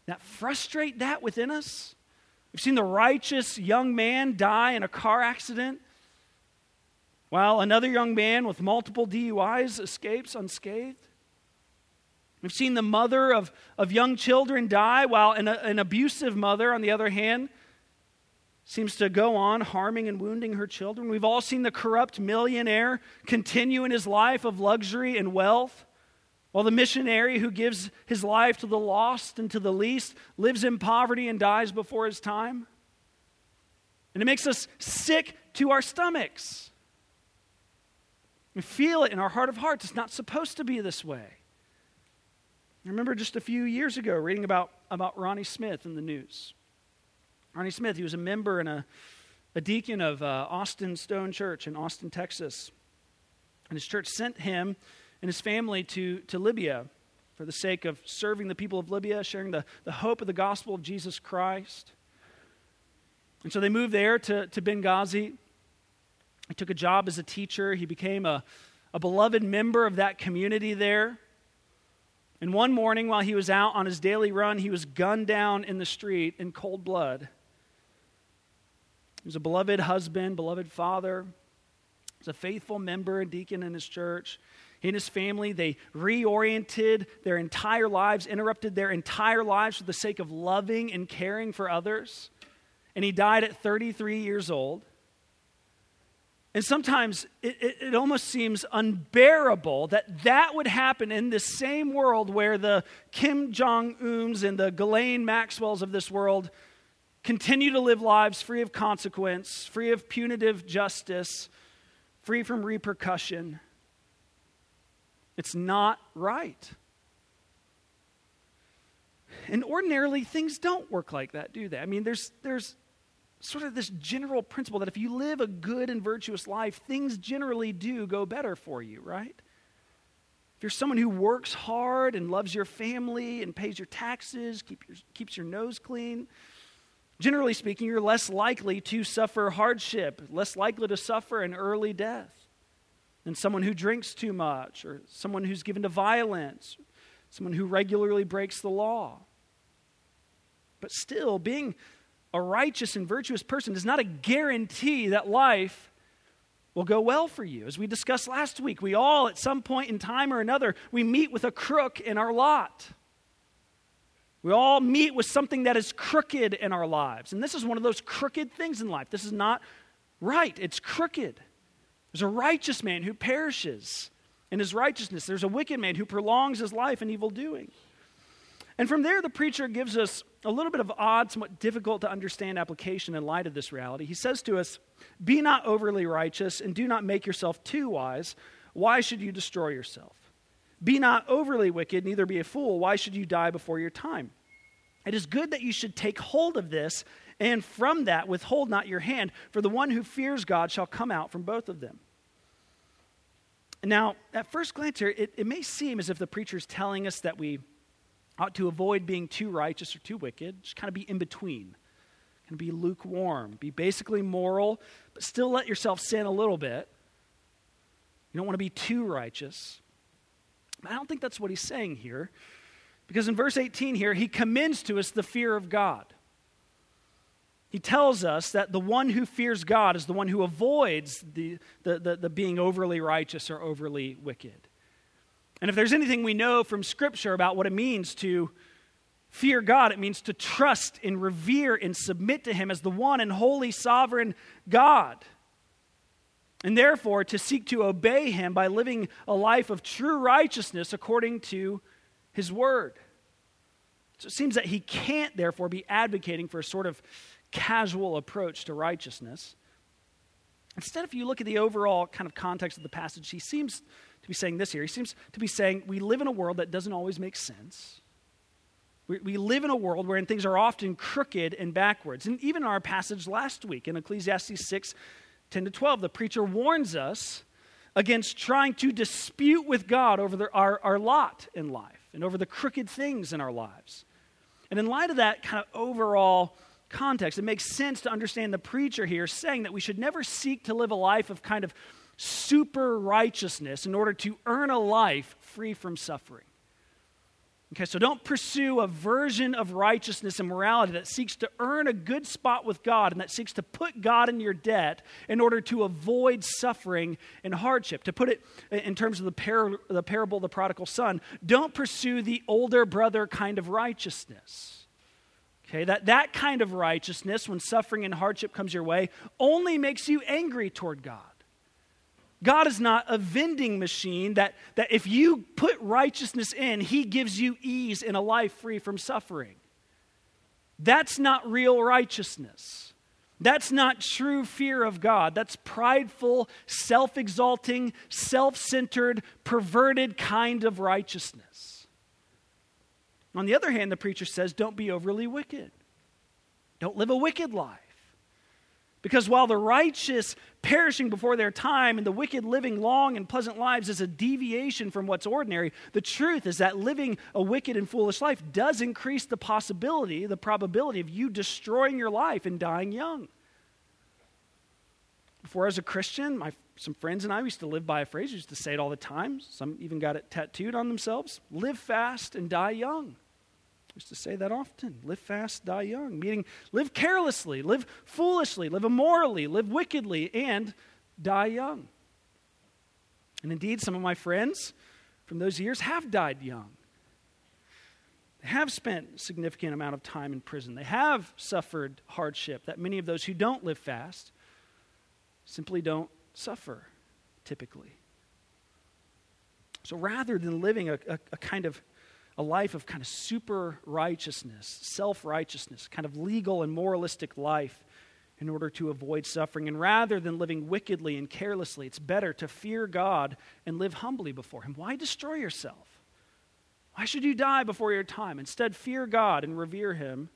that 0.07 0.21
frustrate 0.23 0.99
that 0.99 1.23
within 1.23 1.51
us. 1.51 1.95
We've 2.53 2.61
seen 2.61 2.75
the 2.75 2.85
righteous 2.85 3.59
young 3.59 3.95
man 3.95 4.37
die 4.37 4.73
in 4.73 4.83
a 4.83 4.89
car 4.89 5.23
accident, 5.23 5.81
while 7.31 7.61
another 7.61 7.89
young 7.89 8.15
man 8.15 8.47
with 8.47 8.61
multiple 8.61 9.09
DUIs 9.09 9.81
escapes 9.81 10.35
unscathed. 10.35 11.09
We've 12.43 12.53
seen 12.53 12.75
the 12.75 12.83
mother 12.83 13.33
of, 13.33 13.51
of 13.79 13.91
young 13.91 14.17
children 14.17 14.69
die, 14.69 15.07
while 15.07 15.33
an, 15.33 15.49
an 15.49 15.79
abusive 15.79 16.37
mother, 16.37 16.75
on 16.75 16.83
the 16.83 16.91
other 16.91 17.09
hand, 17.09 17.49
seems 18.65 18.97
to 18.97 19.09
go 19.09 19.37
on 19.37 19.61
harming 19.61 20.09
and 20.09 20.21
wounding 20.21 20.55
her 20.55 20.67
children. 20.67 21.09
We've 21.09 21.25
all 21.25 21.41
seen 21.41 21.63
the 21.63 21.71
corrupt 21.71 22.19
millionaire 22.19 23.01
continue 23.27 23.85
in 23.85 23.91
his 23.91 24.07
life 24.07 24.45
of 24.45 24.59
luxury 24.59 25.19
and 25.19 25.35
wealth, 25.35 25.85
while 26.53 26.65
the 26.65 26.71
missionary 26.71 27.39
who 27.39 27.51
gives 27.51 27.91
his 28.07 28.25
life 28.25 28.59
to 28.59 28.67
the 28.67 28.79
lost 28.79 29.39
and 29.39 29.51
to 29.51 29.61
the 29.61 29.73
least 29.73 30.15
lives 30.39 30.65
in 30.65 30.79
poverty 30.79 31.29
and 31.29 31.39
dies 31.39 31.73
before 31.73 32.07
his 32.07 32.21
time. 32.21 32.67
And 34.15 34.23
it 34.23 34.27
makes 34.27 34.47
us 34.47 34.69
sick 34.79 35.37
to 35.55 35.71
our 35.71 35.83
stomachs. 35.83 36.71
We 38.55 38.63
feel 38.63 39.03
it 39.03 39.13
in 39.13 39.19
our 39.19 39.29
heart 39.29 39.49
of 39.49 39.57
hearts. 39.57 39.85
It's 39.85 39.97
not 39.97 40.11
supposed 40.11 40.57
to 40.59 40.65
be 40.65 40.81
this 40.81 41.05
way. 41.05 41.27
I 42.87 42.89
remember 42.89 43.15
just 43.15 43.35
a 43.35 43.41
few 43.41 43.65
years 43.65 43.97
ago 43.97 44.15
reading 44.15 44.45
about, 44.45 44.71
about 44.91 45.19
Ronnie 45.19 45.43
Smith 45.43 45.85
in 45.85 45.97
the 45.97 46.03
news. 46.03 46.55
Ronnie 47.55 47.71
Smith, 47.71 47.97
he 47.97 48.03
was 48.03 48.15
a 48.15 48.19
member 48.19 48.59
and 48.59 48.69
a, 48.69 48.85
a 49.55 49.61
deacon 49.61 50.01
of 50.01 50.23
uh, 50.23 50.47
Austin 50.51 50.97
Stone 50.97 51.31
Church 51.31 51.69
in 51.69 51.77
Austin, 51.77 52.11
Texas. 52.11 52.73
And 53.71 53.77
his 53.77 53.87
church 53.87 54.09
sent 54.09 54.39
him 54.39 54.77
and 55.23 55.29
his 55.29 55.41
family 55.41 55.85
to, 55.85 56.19
to 56.21 56.39
Libya 56.39 56.87
for 57.37 57.45
the 57.45 57.53
sake 57.53 57.85
of 57.85 57.99
serving 58.05 58.49
the 58.49 58.55
people 58.55 58.79
of 58.79 58.91
Libya, 58.91 59.23
sharing 59.23 59.53
the, 59.53 59.65
the 59.85 59.93
hope 59.93 60.21
of 60.21 60.27
the 60.27 60.33
gospel 60.33 60.75
of 60.75 60.83
Jesus 60.83 61.19
Christ. 61.21 61.93
And 63.45 63.53
so 63.53 63.61
they 63.61 63.69
moved 63.69 63.93
there 63.93 64.19
to, 64.19 64.49
to 64.49 64.63
Benghazi. 64.63 65.35
He 66.49 66.55
took 66.55 66.71
a 66.71 66.75
job 66.75 67.07
as 67.07 67.19
a 67.19 67.23
teacher. 67.23 67.75
He 67.75 67.87
became 67.87 68.27
a, 68.27 68.43
a 68.93 68.99
beloved 68.99 69.43
member 69.43 69.87
of 69.87 69.97
that 69.97 70.19
community 70.19 70.75
there. 70.75 71.19
And 72.41 72.53
one 72.53 72.73
morning, 72.73 73.09
while 73.09 73.21
he 73.21 73.35
was 73.35 73.49
out 73.49 73.75
on 73.75 73.87
his 73.87 74.01
daily 74.01 74.33
run, 74.33 74.59
he 74.59 74.71
was 74.71 74.85
gunned 74.85 75.27
down 75.27 75.65
in 75.65 75.79
the 75.79 75.87
street 75.87 76.35
in 76.39 76.53
cold 76.53 76.85
blood. 76.85 77.29
He 79.25 79.29
was 79.29 79.37
a 79.37 79.41
beloved 79.41 79.81
husband, 79.81 80.37
beloved 80.37 80.71
father. 80.71 81.25
He 81.25 82.13
was 82.21 82.29
a 82.29 82.35
faithful 82.35 82.79
member 82.79 83.23
and 83.23 83.31
deacon 83.31 83.63
in 83.63 83.73
his 83.73 83.89
church. 83.89 84.39
He 84.81 84.89
and 84.89 84.95
his 84.95 85.09
family, 85.09 85.53
they 85.53 85.79
reoriented 85.97 87.07
their 87.25 87.39
entire 87.39 87.89
lives, 87.89 88.27
interrupted 88.27 88.75
their 88.75 88.91
entire 88.91 89.43
lives 89.43 89.79
for 89.79 89.85
the 89.85 89.95
sake 89.95 90.19
of 90.19 90.31
loving 90.31 90.93
and 90.93 91.09
caring 91.09 91.53
for 91.55 91.71
others. 91.71 92.29
And 92.95 93.03
he 93.03 93.13
died 93.13 93.45
at 93.45 93.63
33 93.63 94.19
years 94.19 94.51
old. 94.51 94.83
And 96.53 96.63
sometimes 96.63 97.27
it, 97.43 97.57
it, 97.63 97.77
it, 97.81 97.95
almost 97.95 98.27
seems 98.27 98.67
unbearable 98.73 99.89
that 99.89 100.23
that 100.23 100.55
would 100.55 100.69
happen 100.69 101.11
in 101.11 101.31
this 101.31 101.47
same 101.59 101.95
world 101.95 102.29
where 102.29 102.59
the 102.59 102.85
Kim 103.11 103.53
Jong 103.53 103.97
uns 104.03 104.45
and 104.45 104.59
the 104.59 104.71
Ghislaine 104.71 105.25
Maxwells 105.25 105.81
of 105.81 105.93
this 105.93 106.11
world 106.11 106.51
continue 107.25 107.73
to 107.73 107.81
live 107.81 108.03
lives 108.03 108.43
free 108.43 108.61
of 108.61 108.71
consequence, 108.71 109.67
free 109.67 109.91
of 109.91 110.09
punitive 110.09 110.67
justice, 110.67 111.49
free 112.23 112.43
from 112.43 112.65
repercussion. 112.65 113.59
It's 115.37 115.55
not 115.55 115.99
right. 116.15 116.71
And 119.49 119.65
ordinarily, 119.65 120.23
things 120.23 120.59
don't 120.59 120.91
work 120.93 121.13
like 121.13 121.33
that, 121.33 121.53
do 121.53 121.69
they? 121.69 121.79
I 121.79 121.87
mean, 121.87 122.05
there's, 122.05 122.31
there's 122.43 122.77
sort 123.41 123.65
of 123.65 123.75
this 123.75 123.91
general 123.91 124.43
principle 124.43 124.79
that 124.81 124.89
if 124.89 124.97
you 124.97 125.17
live 125.17 125.41
a 125.41 125.47
good 125.47 125.91
and 125.91 126.03
virtuous 126.03 126.47
life, 126.47 126.81
things 126.87 127.19
generally 127.19 127.73
do 127.73 128.07
go 128.07 128.25
better 128.25 128.55
for 128.55 128.81
you, 128.81 129.01
right? 129.01 129.35
If 130.57 130.63
you're 130.63 130.71
someone 130.71 130.99
who 130.99 131.09
works 131.09 131.53
hard 131.53 132.15
and 132.15 132.31
loves 132.31 132.55
your 132.55 132.65
family 132.65 133.43
and 133.43 133.57
pays 133.57 133.79
your 133.79 133.87
taxes, 133.87 134.63
keep 134.63 134.85
your, 134.89 134.97
keeps 135.15 135.37
your 135.37 135.47
nose 135.47 135.79
clean, 135.79 136.29
Generally 137.21 137.55
speaking, 137.55 137.87
you're 137.87 138.01
less 138.01 138.29
likely 138.29 138.81
to 138.81 139.05
suffer 139.05 139.51
hardship, 139.51 140.23
less 140.31 140.57
likely 140.57 140.89
to 140.89 140.97
suffer 140.97 141.43
an 141.43 141.55
early 141.55 141.93
death 141.93 142.49
than 143.25 143.35
someone 143.35 143.63
who 143.63 143.73
drinks 143.73 144.15
too 144.15 144.33
much 144.33 144.85
or 144.85 145.03
someone 145.07 145.45
who's 145.45 145.63
given 145.63 145.83
to 145.83 145.89
violence, 145.89 146.77
someone 147.31 147.53
who 147.53 147.67
regularly 147.67 148.25
breaks 148.25 148.61
the 148.61 148.71
law. 148.71 149.21
But 150.81 150.91
still, 150.91 151.39
being 151.39 151.75
a 152.35 152.41
righteous 152.41 152.97
and 152.97 153.07
virtuous 153.07 153.43
person 153.43 153.75
is 153.75 153.85
not 153.85 154.01
a 154.01 154.05
guarantee 154.05 155.09
that 155.09 155.29
life 155.29 155.93
will 156.75 156.85
go 156.85 157.01
well 157.01 157.29
for 157.29 157.45
you. 157.45 157.67
As 157.67 157.79
we 157.79 157.87
discussed 157.87 158.27
last 158.27 158.61
week, 158.61 158.83
we 158.83 158.95
all, 158.95 159.29
at 159.29 159.39
some 159.39 159.63
point 159.63 159.89
in 159.89 159.99
time 159.99 160.33
or 160.33 160.41
another, 160.41 160.75
we 160.91 161.05
meet 161.05 161.33
with 161.33 161.45
a 161.45 161.53
crook 161.53 162.01
in 162.01 162.19
our 162.19 162.33
lot. 162.33 162.89
We 164.45 164.53
all 164.53 164.79
meet 164.79 165.15
with 165.15 165.25
something 165.25 165.63
that 165.63 165.75
is 165.75 165.93
crooked 165.93 166.53
in 166.53 166.71
our 166.71 166.87
lives. 166.87 167.33
And 167.33 167.43
this 167.43 167.55
is 167.55 167.65
one 167.65 167.79
of 167.79 167.83
those 167.83 168.03
crooked 168.03 168.53
things 168.53 168.83
in 168.83 168.91
life. 168.91 169.09
This 169.09 169.25
is 169.25 169.33
not 169.33 169.63
right, 170.21 170.57
it's 170.61 170.79
crooked. 170.79 171.41
There's 172.13 172.23
a 172.23 172.29
righteous 172.29 172.85
man 172.85 173.03
who 173.03 173.15
perishes 173.15 174.11
in 174.51 174.59
his 174.59 174.75
righteousness, 174.75 175.25
there's 175.25 175.43
a 175.43 175.49
wicked 175.49 175.81
man 175.81 175.97
who 175.97 176.05
prolongs 176.05 176.59
his 176.59 176.73
life 176.73 177.01
in 177.01 177.09
evil 177.11 177.31
doing. 177.31 177.73
And 178.77 178.87
from 178.87 179.03
there, 179.03 179.23
the 179.23 179.31
preacher 179.31 179.67
gives 179.67 179.97
us 179.97 180.23
a 180.45 180.51
little 180.51 180.71
bit 180.71 180.81
of 180.81 180.93
odd, 180.99 181.33
somewhat 181.33 181.59
difficult 181.59 182.03
to 182.03 182.11
understand 182.11 182.59
application 182.59 183.15
in 183.15 183.25
light 183.25 183.47
of 183.47 183.55
this 183.55 183.73
reality. 183.73 184.05
He 184.05 184.15
says 184.15 184.43
to 184.43 184.59
us, 184.59 184.79
Be 185.25 185.41
not 185.41 185.65
overly 185.65 186.05
righteous, 186.05 186.61
and 186.61 186.75
do 186.75 186.87
not 186.87 187.03
make 187.03 187.25
yourself 187.27 187.65
too 187.65 187.89
wise. 187.89 188.37
Why 188.75 189.01
should 189.01 189.21
you 189.21 189.33
destroy 189.33 189.69
yourself? 189.69 190.24
Be 190.85 190.99
not 190.99 191.27
overly 191.29 191.71
wicked, 191.71 192.05
neither 192.05 192.27
be 192.27 192.39
a 192.39 192.45
fool. 192.45 192.79
Why 192.79 192.97
should 192.97 193.17
you 193.17 193.25
die 193.25 193.51
before 193.51 193.81
your 193.81 193.91
time? 193.91 194.31
It 195.07 195.15
is 195.15 195.27
good 195.27 195.51
that 195.51 195.63
you 195.63 195.73
should 195.73 195.97
take 195.97 196.19
hold 196.19 196.57
of 196.57 196.71
this, 196.71 197.05
and 197.41 197.65
from 197.65 198.05
that 198.05 198.29
withhold 198.29 198.69
not 198.69 198.87
your 198.87 199.01
hand, 199.01 199.33
for 199.51 199.61
the 199.61 199.69
one 199.71 199.91
who 199.91 200.03
fears 200.03 200.45
God 200.45 200.71
shall 200.71 200.87
come 200.87 201.11
out 201.11 201.31
from 201.31 201.43
both 201.43 201.69
of 201.69 201.81
them. 201.81 201.99
Now, 203.83 204.17
at 204.33 204.51
first 204.51 204.75
glance 204.75 204.99
here, 204.99 205.15
it, 205.17 205.35
it 205.37 205.47
may 205.47 205.63
seem 205.63 205.99
as 205.99 206.09
if 206.09 206.19
the 206.19 206.27
preacher 206.27 206.57
is 206.57 206.67
telling 206.67 207.07
us 207.07 207.21
that 207.21 207.39
we 207.39 207.59
ought 208.39 208.55
to 208.55 208.69
avoid 208.69 209.07
being 209.07 209.29
too 209.29 209.51
righteous 209.51 209.95
or 209.95 209.99
too 210.01 210.17
wicked, 210.17 210.63
just 210.63 210.77
kind 210.77 210.89
of 210.89 210.95
be 210.95 211.03
in 211.03 211.19
between, 211.19 211.77
kind 212.49 212.53
of 212.53 212.59
be 212.59 212.71
lukewarm, 212.71 213.57
be 213.61 213.71
basically 213.71 214.23
moral, 214.23 214.81
but 215.13 215.23
still 215.23 215.51
let 215.51 215.67
yourself 215.67 216.01
sin 216.01 216.25
a 216.27 216.31
little 216.31 216.59
bit. 216.59 216.89
You 218.33 218.39
don't 218.39 218.47
want 218.47 218.55
to 218.55 218.59
be 218.59 218.71
too 218.71 219.05
righteous. 219.05 219.81
I 220.89 220.95
don't 220.95 221.09
think 221.09 221.21
that's 221.21 221.41
what 221.41 221.51
he's 221.51 221.61
saying 221.61 221.97
here. 221.97 222.31
Because 223.07 223.29
in 223.29 223.37
verse 223.37 223.57
18 223.57 223.95
here, 223.95 224.15
he 224.15 224.29
commends 224.29 224.83
to 224.85 224.99
us 224.99 225.11
the 225.11 225.23
fear 225.23 225.57
of 225.57 225.69
God. 225.69 226.07
He 227.69 227.79
tells 227.79 228.25
us 228.25 228.53
that 228.53 228.71
the 228.71 228.81
one 228.81 229.11
who 229.11 229.27
fears 229.27 229.65
God 229.65 229.97
is 229.97 230.07
the 230.07 230.13
one 230.13 230.29
who 230.29 230.43
avoids 230.43 231.25
the, 231.35 231.59
the, 231.83 231.99
the, 231.99 232.17
the, 232.17 232.31
being 232.31 232.59
overly 232.59 233.01
righteous 233.01 233.51
or 233.51 233.61
overly 233.61 234.17
wicked. 234.23 234.69
And 235.61 235.69
if 235.69 235.75
there's 235.75 235.93
anything 235.93 236.23
we 236.23 236.35
know 236.35 236.63
from 236.63 236.83
Scripture 236.83 237.35
about 237.35 237.57
what 237.57 237.67
it 237.67 237.73
means 237.73 238.15
to 238.17 238.51
fear 239.29 239.61
God, 239.61 239.91
it 239.91 239.99
means 239.99 240.23
to 240.23 240.33
trust 240.33 241.01
and 241.03 241.21
revere 241.21 241.75
and 241.75 241.97
submit 241.97 242.45
to 242.45 242.53
Him 242.53 242.71
as 242.71 242.81
the 242.81 242.91
one 242.91 243.21
and 243.21 243.33
holy 243.33 243.73
sovereign 243.73 244.37
God 244.69 245.25
and 246.65 246.77
therefore 246.77 247.23
to 247.25 247.39
seek 247.39 247.67
to 247.67 247.85
obey 247.85 248.31
him 248.31 248.55
by 248.55 248.67
living 248.67 249.09
a 249.29 249.35
life 249.35 249.69
of 249.69 249.83
true 249.83 250.19
righteousness 250.19 250.95
according 250.95 251.39
to 251.39 251.83
his 252.33 252.51
word. 252.51 252.95
So 254.19 254.29
it 254.29 254.33
seems 254.33 254.55
that 254.55 254.65
he 254.65 254.81
can't, 254.81 255.37
therefore, 255.37 255.69
be 255.69 255.85
advocating 255.89 256.49
for 256.49 256.59
a 256.59 256.65
sort 256.65 256.87
of 256.87 257.03
casual 257.51 258.17
approach 258.17 258.65
to 258.65 258.75
righteousness. 258.75 259.55
Instead, 260.77 261.05
if 261.05 261.13
you 261.13 261.27
look 261.27 261.43
at 261.43 261.47
the 261.47 261.59
overall 261.59 262.07
kind 262.07 262.27
of 262.27 262.35
context 262.35 262.79
of 262.79 262.83
the 262.83 262.89
passage, 262.89 263.29
he 263.29 263.39
seems 263.39 263.81
to 264.23 264.29
be 264.29 264.35
saying 264.35 264.57
this 264.57 264.73
here. 264.73 264.83
He 264.83 264.89
seems 264.89 265.15
to 265.33 265.41
be 265.41 265.47
saying 265.47 265.83
we 265.87 266.01
live 266.01 266.23
in 266.23 266.27
a 266.27 266.33
world 266.33 266.57
that 266.57 266.71
doesn't 266.71 266.93
always 266.93 267.21
make 267.21 267.37
sense. 267.37 268.01
We, 269.07 269.19
we 269.19 269.37
live 269.37 269.65
in 269.65 269.71
a 269.71 269.77
world 269.77 270.07
wherein 270.07 270.25
things 270.25 270.47
are 270.47 270.57
often 270.57 270.97
crooked 270.97 271.53
and 271.55 271.75
backwards. 271.75 272.27
And 272.27 272.43
even 272.43 272.63
in 272.63 272.69
our 272.69 272.81
passage 272.81 273.29
last 273.29 273.67
week 273.67 273.87
in 273.87 273.97
Ecclesiastes 273.97 274.67
6 274.67 274.95
10 275.55 275.67
to 275.67 275.71
12, 275.71 276.01
the 276.01 276.09
preacher 276.09 276.43
warns 276.43 276.97
us 276.97 277.45
against 277.95 278.37
trying 278.37 278.75
to 278.75 278.91
dispute 278.91 279.69
with 279.69 279.87
God 279.87 280.19
over 280.19 280.35
the, 280.35 280.51
our, 280.53 280.81
our 280.83 280.99
lot 280.99 281.47
in 281.55 281.69
life 281.69 282.09
and 282.13 282.25
over 282.25 282.37
the 282.37 282.45
crooked 282.45 282.91
things 282.91 283.33
in 283.33 283.41
our 283.41 283.53
lives. 283.53 284.05
And 284.69 284.81
in 284.81 284.87
light 284.87 285.11
of 285.11 285.17
that 285.17 285.45
kind 285.45 285.65
of 285.65 285.81
overall 285.81 286.57
context, 286.89 287.39
it 287.39 287.43
makes 287.43 287.65
sense 287.67 288.01
to 288.01 288.11
understand 288.11 288.53
the 288.53 288.59
preacher 288.59 289.07
here 289.07 289.29
saying 289.29 289.63
that 289.63 289.73
we 289.73 289.81
should 289.81 289.97
never 289.97 290.25
seek 290.25 290.65
to 290.65 290.75
live 290.75 290.91
a 290.91 290.97
life 290.97 291.31
of 291.31 291.41
kind 291.41 291.63
of 291.63 291.73
super 292.17 292.99
righteousness 292.99 293.87
in 293.87 293.95
order 293.95 294.13
to 294.13 294.37
earn 294.47 294.71
a 294.71 294.79
life 294.81 295.37
free 295.39 295.73
from 295.73 295.97
suffering. 295.97 296.47
Okay, 297.75 297.87
so 297.87 297.99
don't 297.99 298.23
pursue 298.23 298.79
a 298.79 298.87
version 298.87 299.53
of 299.53 299.73
righteousness 299.73 300.39
and 300.39 300.49
morality 300.49 300.93
that 300.93 301.09
seeks 301.09 301.35
to 301.35 301.51
earn 301.59 301.89
a 301.89 301.93
good 301.93 302.25
spot 302.25 302.65
with 302.65 302.85
God 302.85 303.11
and 303.11 303.21
that 303.21 303.33
seeks 303.33 303.53
to 303.55 303.65
put 303.65 304.01
God 304.01 304.29
in 304.29 304.39
your 304.39 304.55
debt 304.55 305.03
in 305.29 305.41
order 305.41 305.61
to 305.63 305.83
avoid 305.83 306.45
suffering 306.45 307.19
and 307.43 307.53
hardship. 307.53 308.05
To 308.05 308.13
put 308.13 308.29
it 308.29 308.45
in 308.71 308.95
terms 308.95 309.19
of 309.19 309.25
the, 309.25 309.33
par- 309.33 309.73
the 309.91 310.05
parable 310.05 310.39
of 310.39 310.43
the 310.43 310.49
prodigal 310.49 310.87
son, 310.87 311.21
don't 311.45 311.75
pursue 311.75 312.23
the 312.23 312.45
older 312.47 312.87
brother 312.87 313.27
kind 313.27 313.59
of 313.59 313.69
righteousness. 313.69 314.87
Okay, 315.69 315.83
that, 315.83 316.07
that 316.07 316.33
kind 316.33 316.63
of 316.63 316.75
righteousness, 316.75 317.49
when 317.49 317.59
suffering 317.59 318.05
and 318.05 318.15
hardship 318.15 318.53
comes 318.53 318.73
your 318.73 318.85
way, 318.85 319.09
only 319.41 319.79
makes 319.79 320.09
you 320.09 320.21
angry 320.29 320.71
toward 320.71 321.03
God. 321.03 321.34
God 322.45 322.69
is 322.69 322.79
not 322.79 323.07
a 323.09 323.19
vending 323.19 323.81
machine 323.81 324.35
that, 324.35 324.55
that 324.77 324.93
if 324.93 325.07
you 325.07 325.39
put 325.57 325.77
righteousness 325.81 326.53
in, 326.53 326.81
He 326.81 327.05
gives 327.05 327.41
you 327.41 327.57
ease 327.61 328.03
in 328.03 328.15
a 328.15 328.21
life 328.21 328.53
free 328.53 328.79
from 328.79 328.99
suffering. 328.99 329.57
That's 330.79 331.19
not 331.19 331.51
real 331.51 331.83
righteousness. 331.83 332.93
That's 333.41 333.73
not 333.73 334.01
true 334.01 334.45
fear 334.45 334.85
of 334.85 335.01
God. 335.01 335.35
That's 335.35 335.57
prideful, 335.57 336.49
self 336.67 337.19
exalting, 337.19 337.93
self 338.09 338.57
centered, 338.57 339.23
perverted 339.43 340.17
kind 340.17 340.65
of 340.65 340.79
righteousness. 340.79 341.87
On 343.35 343.47
the 343.47 343.55
other 343.55 343.71
hand, 343.71 343.91
the 343.91 343.97
preacher 343.97 344.25
says, 344.25 344.53
don't 344.53 344.77
be 344.77 344.91
overly 344.91 345.27
wicked. 345.27 345.73
Don't 346.79 346.97
live 346.97 347.11
a 347.11 347.17
wicked 347.17 347.53
life. 347.53 347.79
Because 349.05 349.29
while 349.29 349.47
the 349.47 349.59
righteous 349.59 350.35
perishing 350.63 351.11
before 351.11 351.37
their 351.37 351.51
time 351.51 351.99
and 351.99 352.07
the 352.07 352.11
wicked 352.11 352.43
living 352.43 352.81
long 352.81 353.19
and 353.19 353.29
pleasant 353.29 353.59
lives 353.59 353.91
is 353.91 354.01
a 354.01 354.07
deviation 354.07 354.91
from 354.91 355.07
what's 355.07 355.27
ordinary, 355.27 355.75
the 355.93 356.01
truth 356.01 356.47
is 356.47 356.57
that 356.57 356.79
living 356.79 357.19
a 357.35 357.43
wicked 357.43 357.77
and 357.77 357.87
foolish 357.87 358.23
life 358.23 358.43
does 358.51 358.81
increase 358.81 359.27
the 359.27 359.37
possibility, 359.37 360.25
the 360.25 360.39
probability 360.39 361.01
of 361.01 361.11
you 361.11 361.29
destroying 361.29 361.99
your 361.99 362.09
life 362.09 362.47
and 362.47 362.59
dying 362.59 362.93
young. 362.93 363.29
Before 365.43 365.65
I 365.65 365.67
was 365.67 365.77
a 365.77 365.83
Christian, 365.83 366.39
my, 366.39 366.53
some 366.77 366.95
friends 366.95 367.25
and 367.25 367.33
I 367.33 367.43
used 367.43 367.61
to 367.61 367.67
live 367.67 367.87
by 367.87 368.01
a 368.01 368.07
phrase, 368.07 368.31
we 368.31 368.37
used 368.37 368.49
to 368.49 368.57
say 368.57 368.73
it 368.73 368.81
all 368.81 368.89
the 368.89 368.97
time. 368.97 369.39
Some 369.39 369.77
even 369.81 369.99
got 369.99 370.17
it 370.17 370.31
tattooed 370.31 370.75
on 370.75 370.89
themselves 370.89 371.43
live 371.51 371.79
fast 371.79 372.35
and 372.35 372.49
die 372.49 372.71
young 372.71 373.17
used 373.95 374.09
to 374.09 374.15
say 374.15 374.37
that 374.37 374.51
often 374.51 374.99
live 375.05 375.19
fast, 375.19 375.65
die 375.65 375.83
young, 375.83 376.19
meaning 376.19 376.45
live 376.73 376.93
carelessly, 376.93 377.63
live 377.63 377.87
foolishly, 378.05 378.69
live 378.69 378.85
immorally, 378.85 379.47
live 379.47 379.71
wickedly, 379.71 380.35
and 380.35 380.75
die 381.21 381.47
young. 381.47 381.89
And 383.43 383.53
indeed, 383.53 383.81
some 383.81 383.95
of 383.95 384.01
my 384.03 384.15
friends 384.15 384.73
from 385.27 385.39
those 385.39 385.61
years 385.61 385.81
have 385.81 386.11
died 386.11 386.43
young. 386.43 386.71
They 388.43 388.49
have 388.49 388.73
spent 388.73 389.21
significant 389.21 389.75
amount 389.75 389.95
of 389.95 390.03
time 390.03 390.33
in 390.33 390.41
prison. 390.41 390.75
They 390.75 390.85
have 390.85 391.33
suffered 391.37 392.01
hardship 392.07 392.67
that 392.67 392.79
many 392.79 392.99
of 392.99 393.07
those 393.07 393.25
who 393.25 393.35
don't 393.35 393.65
live 393.65 393.79
fast 393.79 394.33
simply 395.45 395.81
don't 395.81 396.11
suffer, 396.33 396.87
typically. 397.45 397.95
So 399.85 399.97
rather 399.97 400.39
than 400.39 400.61
living 400.61 400.89
a, 400.89 400.99
a, 401.09 401.19
a 401.33 401.37
kind 401.37 401.67
of 401.67 401.81
a 402.37 402.43
life 402.43 402.75
of 402.75 402.87
kind 402.87 403.01
of 403.01 403.07
super 403.07 403.79
righteousness, 403.87 404.79
self 404.83 405.25
righteousness, 405.25 405.89
kind 405.89 406.05
of 406.05 406.17
legal 406.17 406.63
and 406.63 406.73
moralistic 406.73 407.37
life 407.37 407.85
in 408.39 408.49
order 408.49 408.69
to 408.69 408.91
avoid 408.91 409.27
suffering. 409.27 409.69
And 409.69 409.79
rather 409.79 410.19
than 410.19 410.39
living 410.39 410.69
wickedly 410.69 411.17
and 411.17 411.31
carelessly, 411.31 411.87
it's 411.87 412.01
better 412.01 412.33
to 412.35 412.49
fear 412.49 412.87
God 412.87 413.37
and 413.65 413.79
live 413.79 413.95
humbly 413.95 414.33
before 414.33 414.63
Him. 414.63 414.75
Why 414.77 414.97
destroy 414.97 415.35
yourself? 415.35 416.01
Why 416.95 417.05
should 417.05 417.25
you 417.25 417.35
die 417.35 417.65
before 417.65 417.93
your 417.93 418.05
time? 418.05 418.39
Instead, 418.39 418.75
fear 418.75 419.07
God 419.07 419.45
and 419.45 419.59
revere 419.59 419.95
Him. 419.95 420.29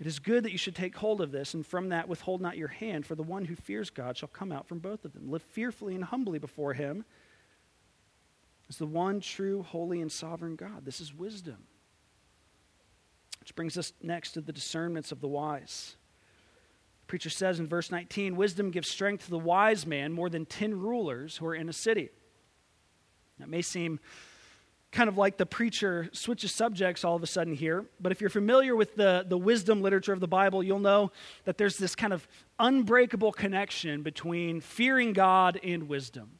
It 0.00 0.08
is 0.08 0.18
good 0.18 0.44
that 0.44 0.52
you 0.52 0.58
should 0.58 0.74
take 0.74 0.96
hold 0.96 1.20
of 1.20 1.30
this, 1.30 1.54
and 1.54 1.64
from 1.64 1.90
that 1.90 2.08
withhold 2.08 2.40
not 2.40 2.56
your 2.56 2.68
hand, 2.68 3.06
for 3.06 3.14
the 3.14 3.22
one 3.22 3.44
who 3.44 3.54
fears 3.54 3.90
God 3.90 4.16
shall 4.16 4.28
come 4.28 4.50
out 4.50 4.66
from 4.66 4.80
both 4.80 5.04
of 5.04 5.12
them. 5.12 5.30
Live 5.30 5.42
fearfully 5.42 5.94
and 5.94 6.02
humbly 6.02 6.40
before 6.40 6.74
Him 6.74 7.04
is 8.68 8.78
the 8.78 8.86
one 8.86 9.20
true, 9.20 9.62
holy, 9.62 10.00
and 10.00 10.10
sovereign 10.10 10.56
God. 10.56 10.84
This 10.84 11.00
is 11.00 11.14
wisdom. 11.14 11.64
Which 13.40 13.54
brings 13.54 13.76
us 13.76 13.92
next 14.02 14.32
to 14.32 14.40
the 14.40 14.52
discernments 14.52 15.12
of 15.12 15.20
the 15.20 15.28
wise. 15.28 15.96
The 17.02 17.06
preacher 17.06 17.30
says 17.30 17.60
in 17.60 17.66
verse 17.66 17.90
19 17.90 18.36
Wisdom 18.36 18.70
gives 18.70 18.88
strength 18.88 19.24
to 19.24 19.30
the 19.30 19.38
wise 19.38 19.86
man 19.86 20.12
more 20.12 20.30
than 20.30 20.46
10 20.46 20.78
rulers 20.80 21.36
who 21.36 21.46
are 21.46 21.54
in 21.54 21.68
a 21.68 21.72
city. 21.72 22.08
That 23.38 23.48
may 23.48 23.62
seem 23.62 24.00
kind 24.92 25.08
of 25.08 25.18
like 25.18 25.36
the 25.36 25.44
preacher 25.44 26.08
switches 26.12 26.52
subjects 26.52 27.04
all 27.04 27.16
of 27.16 27.22
a 27.22 27.26
sudden 27.26 27.52
here, 27.52 27.84
but 28.00 28.12
if 28.12 28.20
you're 28.20 28.30
familiar 28.30 28.76
with 28.76 28.94
the, 28.94 29.26
the 29.28 29.36
wisdom 29.36 29.82
literature 29.82 30.12
of 30.12 30.20
the 30.20 30.28
Bible, 30.28 30.62
you'll 30.62 30.78
know 30.78 31.10
that 31.44 31.58
there's 31.58 31.76
this 31.76 31.96
kind 31.96 32.12
of 32.12 32.26
unbreakable 32.60 33.32
connection 33.32 34.02
between 34.02 34.60
fearing 34.60 35.12
God 35.12 35.58
and 35.64 35.88
wisdom. 35.88 36.38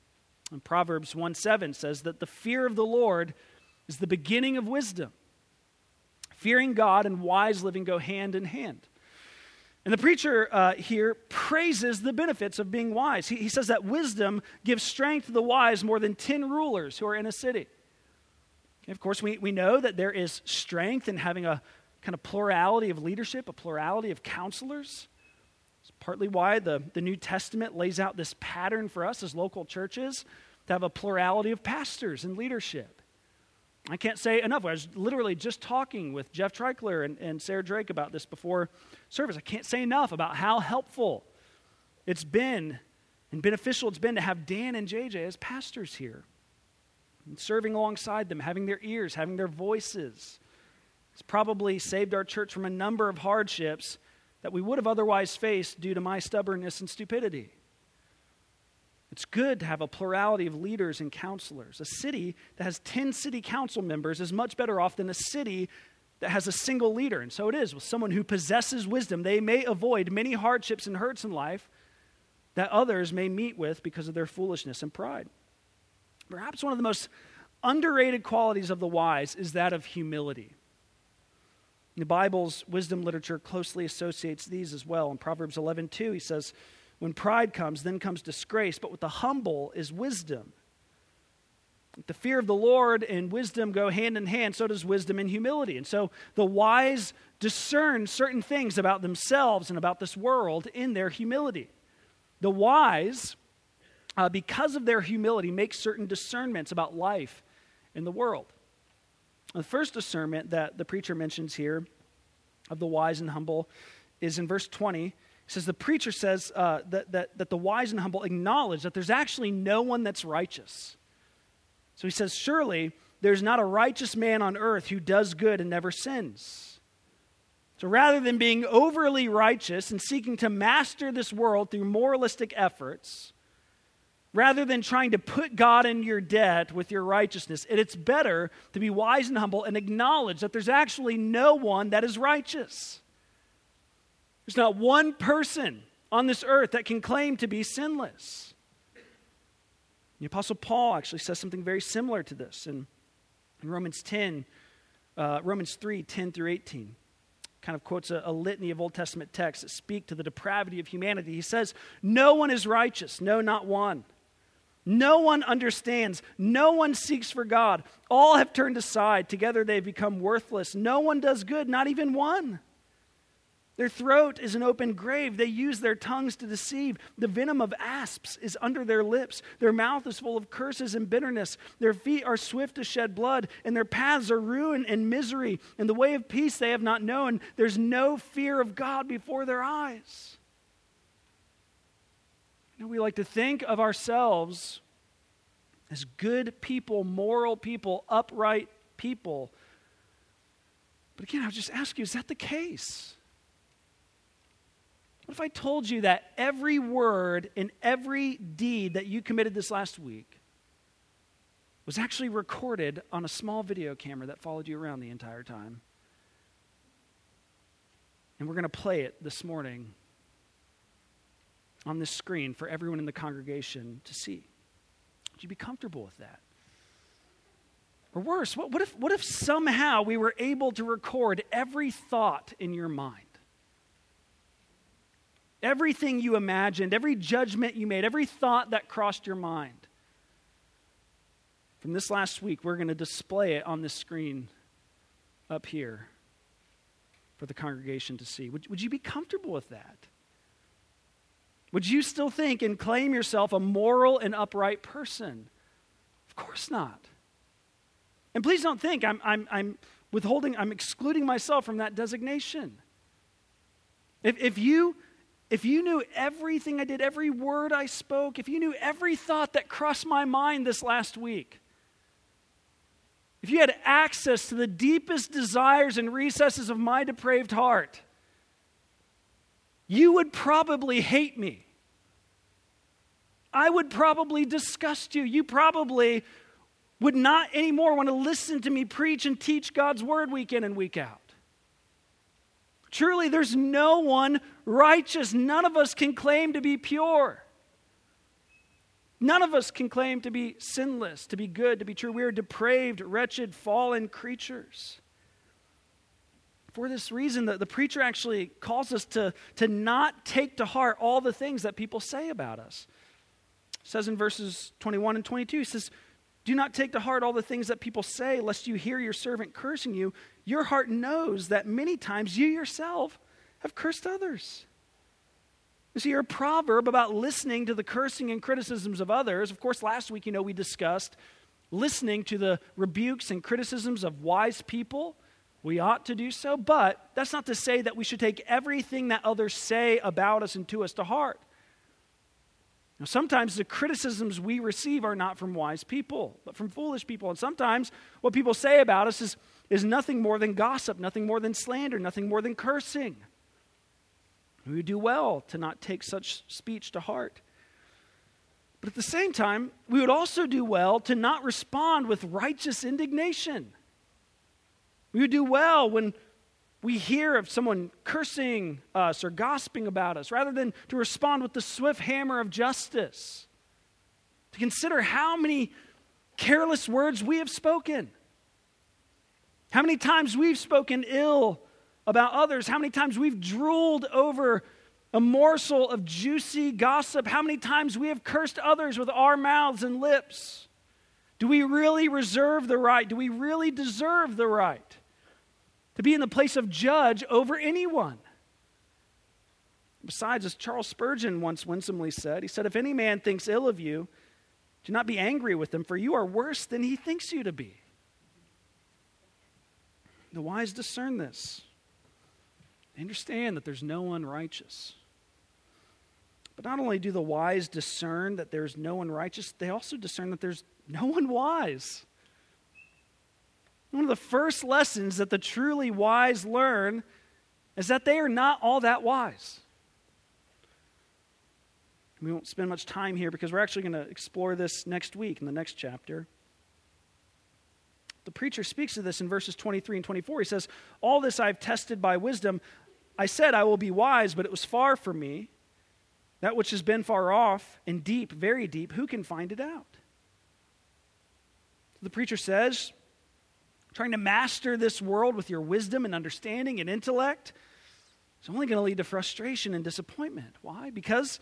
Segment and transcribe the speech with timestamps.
[0.55, 3.35] And Proverbs 1 7 says that the fear of the Lord
[3.89, 5.13] is the beginning of wisdom.
[6.33, 8.87] Fearing God and wise living go hand in hand.
[9.85, 13.29] And the preacher uh, here praises the benefits of being wise.
[13.29, 17.07] He, he says that wisdom gives strength to the wise more than 10 rulers who
[17.07, 17.67] are in a city.
[18.87, 21.61] And of course, we, we know that there is strength in having a
[22.01, 25.09] kind of plurality of leadership, a plurality of counselors.
[25.83, 29.67] It's partly why the, the New Testament lays out this pattern for us as local
[29.67, 30.25] churches
[30.67, 33.03] to have a plurality of pastors and leadership.
[33.91, 34.65] I can't say enough.
[34.65, 38.71] I was literally just talking with Jeff Treichler and, and Sarah Drake about this before
[39.11, 39.37] service.
[39.37, 41.25] I can't say enough about how helpful
[42.07, 42.79] it's been
[43.31, 46.25] and beneficial it's been to have Dan and JJ as pastors here.
[47.27, 50.39] And serving alongside them, having their ears, having their voices.
[51.13, 53.99] It's probably saved our church from a number of hardships
[54.43, 57.51] that we would have otherwise faced due to my stubbornness and stupidity.
[59.15, 61.81] It's good to have a plurality of leaders and counselors.
[61.81, 65.69] A city that has 10 city council members is much better off than a city
[66.19, 67.21] that has a single leader.
[67.21, 69.23] And so it is with someone who possesses wisdom.
[69.23, 71.71] They may avoid many hardships and hurts in life
[72.57, 75.29] that others may meet with because of their foolishness and pride.
[76.29, 77.09] Perhaps one of the most
[77.63, 80.55] underrated qualities of the wise is that of humility.
[81.97, 85.13] The Bible's wisdom literature closely associates these as well.
[85.13, 86.53] In Proverbs 11:2, he says,
[86.99, 90.53] "When pride comes, then comes disgrace, but with the humble is wisdom."
[92.07, 95.31] The fear of the Lord and wisdom go hand in hand, so does wisdom and
[95.31, 95.77] humility.
[95.77, 101.09] And so the wise discern certain things about themselves and about this world in their
[101.09, 101.71] humility.
[102.41, 103.37] The wise
[104.17, 107.43] uh, because of their humility, make certain discernments about life
[107.95, 108.47] in the world.
[109.55, 111.87] The first discernment that the preacher mentions here
[112.71, 113.69] of the wise and humble
[114.21, 115.15] is in verse 20.
[115.47, 118.95] He says, The preacher says uh, that, that, that the wise and humble acknowledge that
[118.95, 120.97] there's actually no one that's righteous.
[121.97, 125.71] So he says, Surely there's not a righteous man on earth who does good and
[125.71, 126.81] never sins.
[127.79, 133.33] So rather than being overly righteous and seeking to master this world through moralistic efforts,
[134.33, 138.81] rather than trying to put God in your debt with your righteousness, it's better to
[138.81, 143.01] be wise and humble and acknowledge that there's actually no one that is righteous.
[144.47, 148.55] There's not one person on this earth that can claim to be sinless.
[150.21, 152.87] The Apostle Paul actually says something very similar to this in,
[153.63, 154.45] in Romans 10,
[155.17, 156.97] uh, Romans 3 10 through 18
[157.65, 160.81] kind of quotes a, a, litany of Old Testament texts that speak to the depravity
[160.81, 161.33] of humanity.
[161.33, 164.05] He says, No one is righteous, no, not one.
[164.87, 166.23] No one understands.
[166.37, 167.85] No one seeks for God.
[168.11, 169.31] All have turned aside.
[169.31, 170.75] Together they've become worthless.
[170.75, 172.61] No one does good, not even one.
[173.77, 175.37] Their throat is an open grave.
[175.37, 176.97] They use their tongues to deceive.
[177.19, 179.43] The venom of asps is under their lips.
[179.59, 181.57] Their mouth is full of curses and bitterness.
[181.81, 185.59] Their feet are swift to shed blood, and their paths are ruin and misery.
[185.77, 187.41] And the way of peace they have not known.
[187.57, 190.39] There's no fear of God before their eyes.
[192.77, 194.81] You know, we like to think of ourselves
[195.91, 199.53] as good people, moral people, upright people.
[201.17, 203.17] But again, I would just ask you is that the case?
[205.27, 209.71] What if I told you that every word and every deed that you committed this
[209.71, 210.41] last week
[211.87, 215.81] was actually recorded on a small video camera that followed you around the entire time?
[218.39, 219.95] And we're going to play it this morning
[221.87, 224.45] on this screen for everyone in the congregation to see.
[225.33, 226.41] Would you be comfortable with that?
[228.15, 232.53] Or worse, what, what, if, what if somehow we were able to record every thought
[232.59, 233.24] in your mind?
[235.65, 239.89] Everything you imagined, every judgment you made, every thought that crossed your mind.
[241.79, 244.49] From this last week, we're going to display it on this screen
[245.49, 246.09] up here
[247.39, 248.51] for the congregation to see.
[248.51, 249.97] Would, would you be comfortable with that?
[251.73, 255.49] Would you still think and claim yourself a moral and upright person?
[256.29, 257.01] Of course not.
[258.35, 259.79] And please don't think I'm, I'm, I'm
[260.13, 262.79] withholding, I'm excluding myself from that designation.
[264.23, 264.97] If, if you
[265.55, 269.53] if you knew everything I did, every word I spoke, if you knew every thought
[269.53, 271.61] that crossed my mind this last week,
[273.41, 278.03] if you had access to the deepest desires and recesses of my depraved heart,
[279.87, 281.65] you would probably hate me.
[283.53, 285.23] I would probably disgust you.
[285.23, 286.25] You probably
[286.99, 290.65] would not anymore want to listen to me preach and teach God's word week in
[290.65, 291.21] and week out.
[292.91, 295.35] Truly, there's no one righteous.
[295.35, 297.43] None of us can claim to be pure.
[299.21, 302.13] None of us can claim to be sinless, to be good, to be true.
[302.13, 305.01] We are depraved, wretched, fallen creatures.
[306.73, 310.99] For this reason, the, the preacher actually calls us to, to not take to heart
[311.01, 312.87] all the things that people say about us.
[313.81, 315.91] It says in verses 21 and 22, he says,
[316.45, 319.13] Do not take to heart all the things that people say, lest you hear your
[319.13, 320.13] servant cursing you
[320.45, 323.19] your heart knows that many times you yourself
[323.65, 324.67] have cursed others.
[325.95, 329.83] You see, your proverb about listening to the cursing and criticisms of others, of course,
[329.83, 331.17] last week, you know, we discussed
[331.71, 335.17] listening to the rebukes and criticisms of wise people.
[335.63, 339.09] We ought to do so, but that's not to say that we should take everything
[339.09, 341.41] that others say about us and to us to heart.
[343.01, 347.31] Now, sometimes the criticisms we receive are not from wise people, but from foolish people.
[347.31, 349.37] And sometimes what people say about us is
[349.71, 353.17] is nothing more than gossip, nothing more than slander, nothing more than cursing.
[354.67, 357.41] We would do well to not take such speech to heart.
[358.81, 362.85] But at the same time, we would also do well to not respond with righteous
[362.85, 363.73] indignation.
[365.13, 366.15] We would do well when
[366.83, 371.55] we hear of someone cursing us or gossiping about us, rather than to respond with
[371.55, 373.47] the swift hammer of justice.
[374.53, 375.73] To consider how many
[376.37, 378.11] careless words we have spoken
[379.75, 381.61] how many times we've spoken ill
[382.07, 384.63] about others, how many times we've drooled over
[385.15, 389.85] a morsel of juicy gossip, how many times we have cursed others with our mouths
[389.85, 390.67] and lips.
[391.39, 393.09] Do we really reserve the right?
[393.09, 394.97] Do we really deserve the right
[395.95, 398.19] to be in the place of judge over anyone?
[400.05, 403.79] Besides, as Charles Spurgeon once winsomely said, he said, If any man thinks ill of
[403.79, 404.09] you,
[404.83, 407.53] do not be angry with him, for you are worse than he thinks you to
[407.53, 407.77] be.
[410.33, 411.63] The wise discern this.
[412.95, 414.95] They understand that there's no one righteous.
[416.57, 420.31] But not only do the wise discern that there's no one righteous, they also discern
[420.31, 422.07] that there's no one wise.
[423.91, 427.03] One of the first lessons that the truly wise learn
[427.77, 429.61] is that they are not all that wise.
[432.21, 435.41] We won't spend much time here because we're actually going to explore this next week
[435.41, 436.27] in the next chapter.
[438.25, 440.41] The preacher speaks of this in verses 23 and 24.
[440.41, 440.69] He says,
[441.03, 442.61] All this I've tested by wisdom.
[443.19, 445.51] I said I will be wise, but it was far from me.
[446.41, 449.87] That which has been far off and deep, very deep, who can find it out?
[452.03, 452.93] The preacher says,
[453.95, 457.53] trying to master this world with your wisdom and understanding and intellect
[458.43, 460.57] is only going to lead to frustration and disappointment.
[460.61, 460.91] Why?
[460.91, 461.41] Because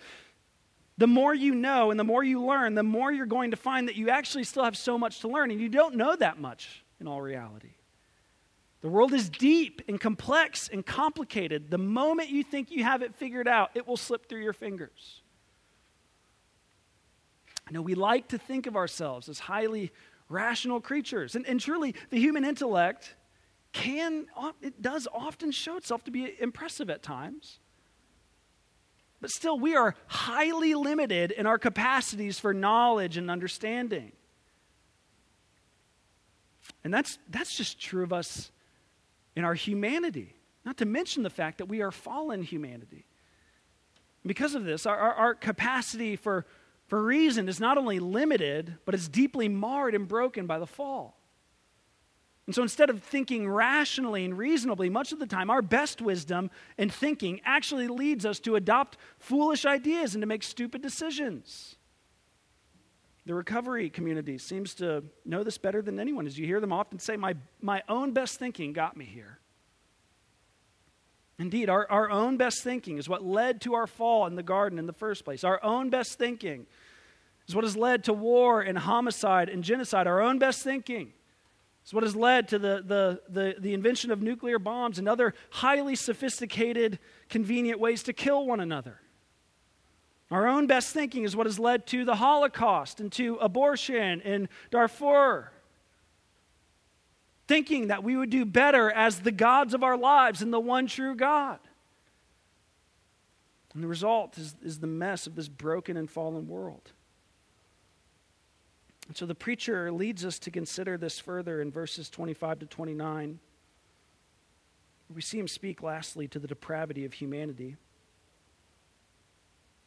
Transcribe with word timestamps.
the 0.99 1.09
more 1.09 1.35
you 1.35 1.55
know 1.55 1.91
and 1.91 1.99
the 1.99 2.05
more 2.05 2.23
you 2.23 2.45
learn, 2.45 2.77
the 2.77 2.85
more 2.85 3.11
you're 3.11 3.27
going 3.27 3.51
to 3.51 3.57
find 3.57 3.89
that 3.89 3.97
you 3.97 4.11
actually 4.11 4.45
still 4.45 4.63
have 4.63 4.77
so 4.77 4.97
much 4.97 5.21
to 5.21 5.29
learn, 5.29 5.51
and 5.51 5.61
you 5.61 5.69
don't 5.69 5.97
know 5.97 6.15
that 6.15 6.39
much 6.39 6.85
in 7.01 7.09
all 7.09 7.21
reality. 7.21 7.71
The 8.83 8.88
world 8.88 9.12
is 9.12 9.31
deep 9.31 9.81
and 9.88 10.01
complex 10.01 10.68
and 10.68 10.85
complicated. 10.85 11.71
The 11.71 11.79
moment 11.79 12.31
you 12.31 12.42
think 12.42 12.71
you 12.71 12.83
have 12.83 13.01
it 13.03 13.14
figured 13.14 13.47
out, 13.47 13.71
it 13.75 13.87
will 13.87 13.97
slip 13.97 14.29
through 14.29 14.42
your 14.42 14.53
fingers. 14.53 15.23
I 17.66 17.71
know 17.71 17.81
we 17.81 17.95
like 17.95 18.29
to 18.29 18.38
think 18.38 18.66
of 18.66 18.75
ourselves 18.75 19.29
as 19.29 19.38
highly 19.38 19.92
rational 20.29 20.81
creatures, 20.81 21.37
and, 21.37 21.47
and 21.47 21.61
truly, 21.61 21.95
the 22.11 22.18
human 22.18 22.45
intellect 22.45 23.14
can, 23.73 24.27
it 24.61 24.83
does 24.83 25.07
often 25.12 25.53
show 25.53 25.77
itself 25.77 26.05
to 26.05 26.11
be 26.11 26.35
impressive 26.40 26.90
at 26.90 27.03
times. 27.03 27.61
But 29.21 29.31
still, 29.31 29.59
we 29.59 29.77
are 29.77 29.95
highly 30.09 30.75
limited 30.75 31.31
in 31.31 31.47
our 31.47 31.59
capacities 31.59 32.40
for 32.40 32.53
knowledge 32.53 33.16
and 33.16 33.31
understanding. 33.31 34.12
And 36.83 36.92
that's, 36.92 37.18
that's 37.31 37.57
just 37.57 37.81
true 37.81 38.03
of 38.03 38.12
us 38.12 38.51
in 39.37 39.45
our 39.45 39.55
humanity, 39.55 40.35
not 40.64 40.77
to 40.79 40.85
mention 40.85 41.23
the 41.23 41.31
fact 41.31 41.59
that 41.59 41.66
we 41.66 41.83
are 41.83 41.90
fallen 41.90 42.42
humanity. 42.42 43.07
Because 44.25 44.55
of 44.55 44.64
this, 44.64 44.87
our, 44.87 44.97
our, 44.97 45.14
our 45.14 45.35
capacity 45.35 46.16
for, 46.16 46.47
for 46.87 47.03
reason 47.03 47.49
is 47.49 47.59
not 47.59 47.79
only 47.79 47.99
limited, 47.99 48.77
but 48.85 48.95
it's 48.95 49.09
deeply 49.09 49.49
marred 49.49 49.95
and 49.95 50.07
broken 50.07 50.47
by 50.47 50.59
the 50.59 50.66
fall. 50.66 51.18
And 52.47 52.55
so 52.55 52.62
instead 52.62 52.90
of 52.90 53.03
thinking 53.03 53.49
rationally 53.49 54.25
and 54.25 54.37
reasonably, 54.37 54.90
much 54.90 55.12
of 55.12 55.18
the 55.18 55.27
time, 55.27 55.49
our 55.49 55.62
best 55.62 56.03
wisdom 56.03 56.51
and 56.77 56.92
thinking 56.92 57.40
actually 57.45 57.87
leads 57.87 58.27
us 58.27 58.40
to 58.40 58.57
adopt 58.57 58.97
foolish 59.18 59.64
ideas 59.64 60.14
and 60.14 60.23
to 60.23 60.27
make 60.27 60.42
stupid 60.42 60.83
decisions. 60.83 61.77
The 63.25 63.35
recovery 63.35 63.89
community 63.89 64.37
seems 64.39 64.75
to 64.75 65.05
know 65.25 65.45
this 65.45 65.57
better 65.57 65.81
than 65.81 66.01
anyone, 66.01 66.27
as 66.27 66.39
you 66.39 66.47
hear 66.47 66.61
them 66.61 66.73
often 66.73 66.99
say, 66.99 67.17
My, 67.17 67.35
my 67.61 67.83
own 67.89 68.13
best 68.13 68.39
thinking 68.39 68.73
got 68.73 68.97
me 68.97 69.05
here. 69.05 69.39
Indeed, 71.39 71.71
our, 71.71 71.91
our 71.91 72.11
own 72.11 72.37
best 72.37 72.63
thinking 72.63 72.99
is 72.99 73.09
what 73.09 73.25
led 73.25 73.61
to 73.63 73.75
our 73.75 73.87
fall 73.87 74.27
in 74.27 74.37
the 74.37 74.43
garden 74.43 74.79
in 74.79 74.87
the 74.87 74.93
first 74.93 75.25
place. 75.25 75.45
Our 75.45 75.63
own 75.63 75.91
best 75.91 76.19
thinking 76.19 76.67
is 77.49 77.55
what 77.55 77.65
has 77.65 77.77
led 77.77 78.05
to 78.05 78.13
war 78.13 78.61
and 78.61 78.79
homicide 78.79 79.49
and 79.49 79.65
genocide. 79.65 80.07
Our 80.07 80.21
own 80.21 80.39
best 80.39 80.63
thinking 80.63 81.13
is 81.85 81.93
what 81.93 82.05
has 82.05 82.15
led 82.15 82.49
to 82.49 82.59
the, 82.59 82.83
the, 82.85 83.21
the, 83.29 83.55
the, 83.59 83.75
invention 83.75 84.11
of 84.11 84.23
nuclear 84.23 84.59
bombs 84.59 84.99
and 84.99 85.09
other 85.09 85.35
highly 85.51 85.97
sophisticated, 85.97 86.99
convenient 87.29 87.81
ways 87.81 88.03
to 88.05 88.13
kill 88.13 88.47
one 88.47 88.61
another. 88.61 89.01
Our 90.33 90.49
own 90.49 90.66
best 90.66 90.95
thinking 90.95 91.25
is 91.25 91.37
what 91.37 91.45
has 91.45 91.59
led 91.59 91.87
to 91.88 92.07
the 92.07 92.16
Holocaust 92.16 93.01
and 93.01 93.12
to 93.12 93.37
abortion 93.37 94.23
in 94.23 94.49
Darfur. 94.71 95.53
Thinking 97.47 97.88
that 97.88 98.03
we 98.03 98.16
would 98.16 98.31
do 98.31 98.47
better 98.47 98.90
as 98.90 99.21
the 99.21 99.31
gods 99.31 99.75
of 99.75 99.83
our 99.83 99.97
lives 99.97 100.40
and 100.40 100.51
the 100.51 100.59
one 100.59 100.87
true 100.87 101.14
God. 101.14 101.59
And 103.75 103.85
the 103.85 103.88
result 103.88 104.38
is, 104.38 104.55
is 104.62 104.79
the 104.79 104.87
mess 104.87 105.27
of 105.27 105.35
this 105.35 105.49
broken 105.49 105.99
and 105.99 106.11
fallen 106.11 106.49
world. 106.49 106.92
And 109.09 109.16
so 109.16 109.27
the 109.27 109.35
preacher 109.35 109.92
leads 109.92 110.25
us 110.25 110.38
to 110.38 110.51
consider 110.51 110.97
this 110.97 111.18
further 111.18 111.61
in 111.61 111.71
verses 111.71 112.09
25 112.09 112.61
to 112.61 112.66
29. 112.66 113.38
We 115.14 115.21
see 115.21 115.38
him 115.38 115.49
speak 115.49 115.83
lastly 115.83 116.27
to 116.29 116.38
the 116.38 116.49
depravity 116.49 117.05
of 117.05 117.12
humanity. 117.12 117.77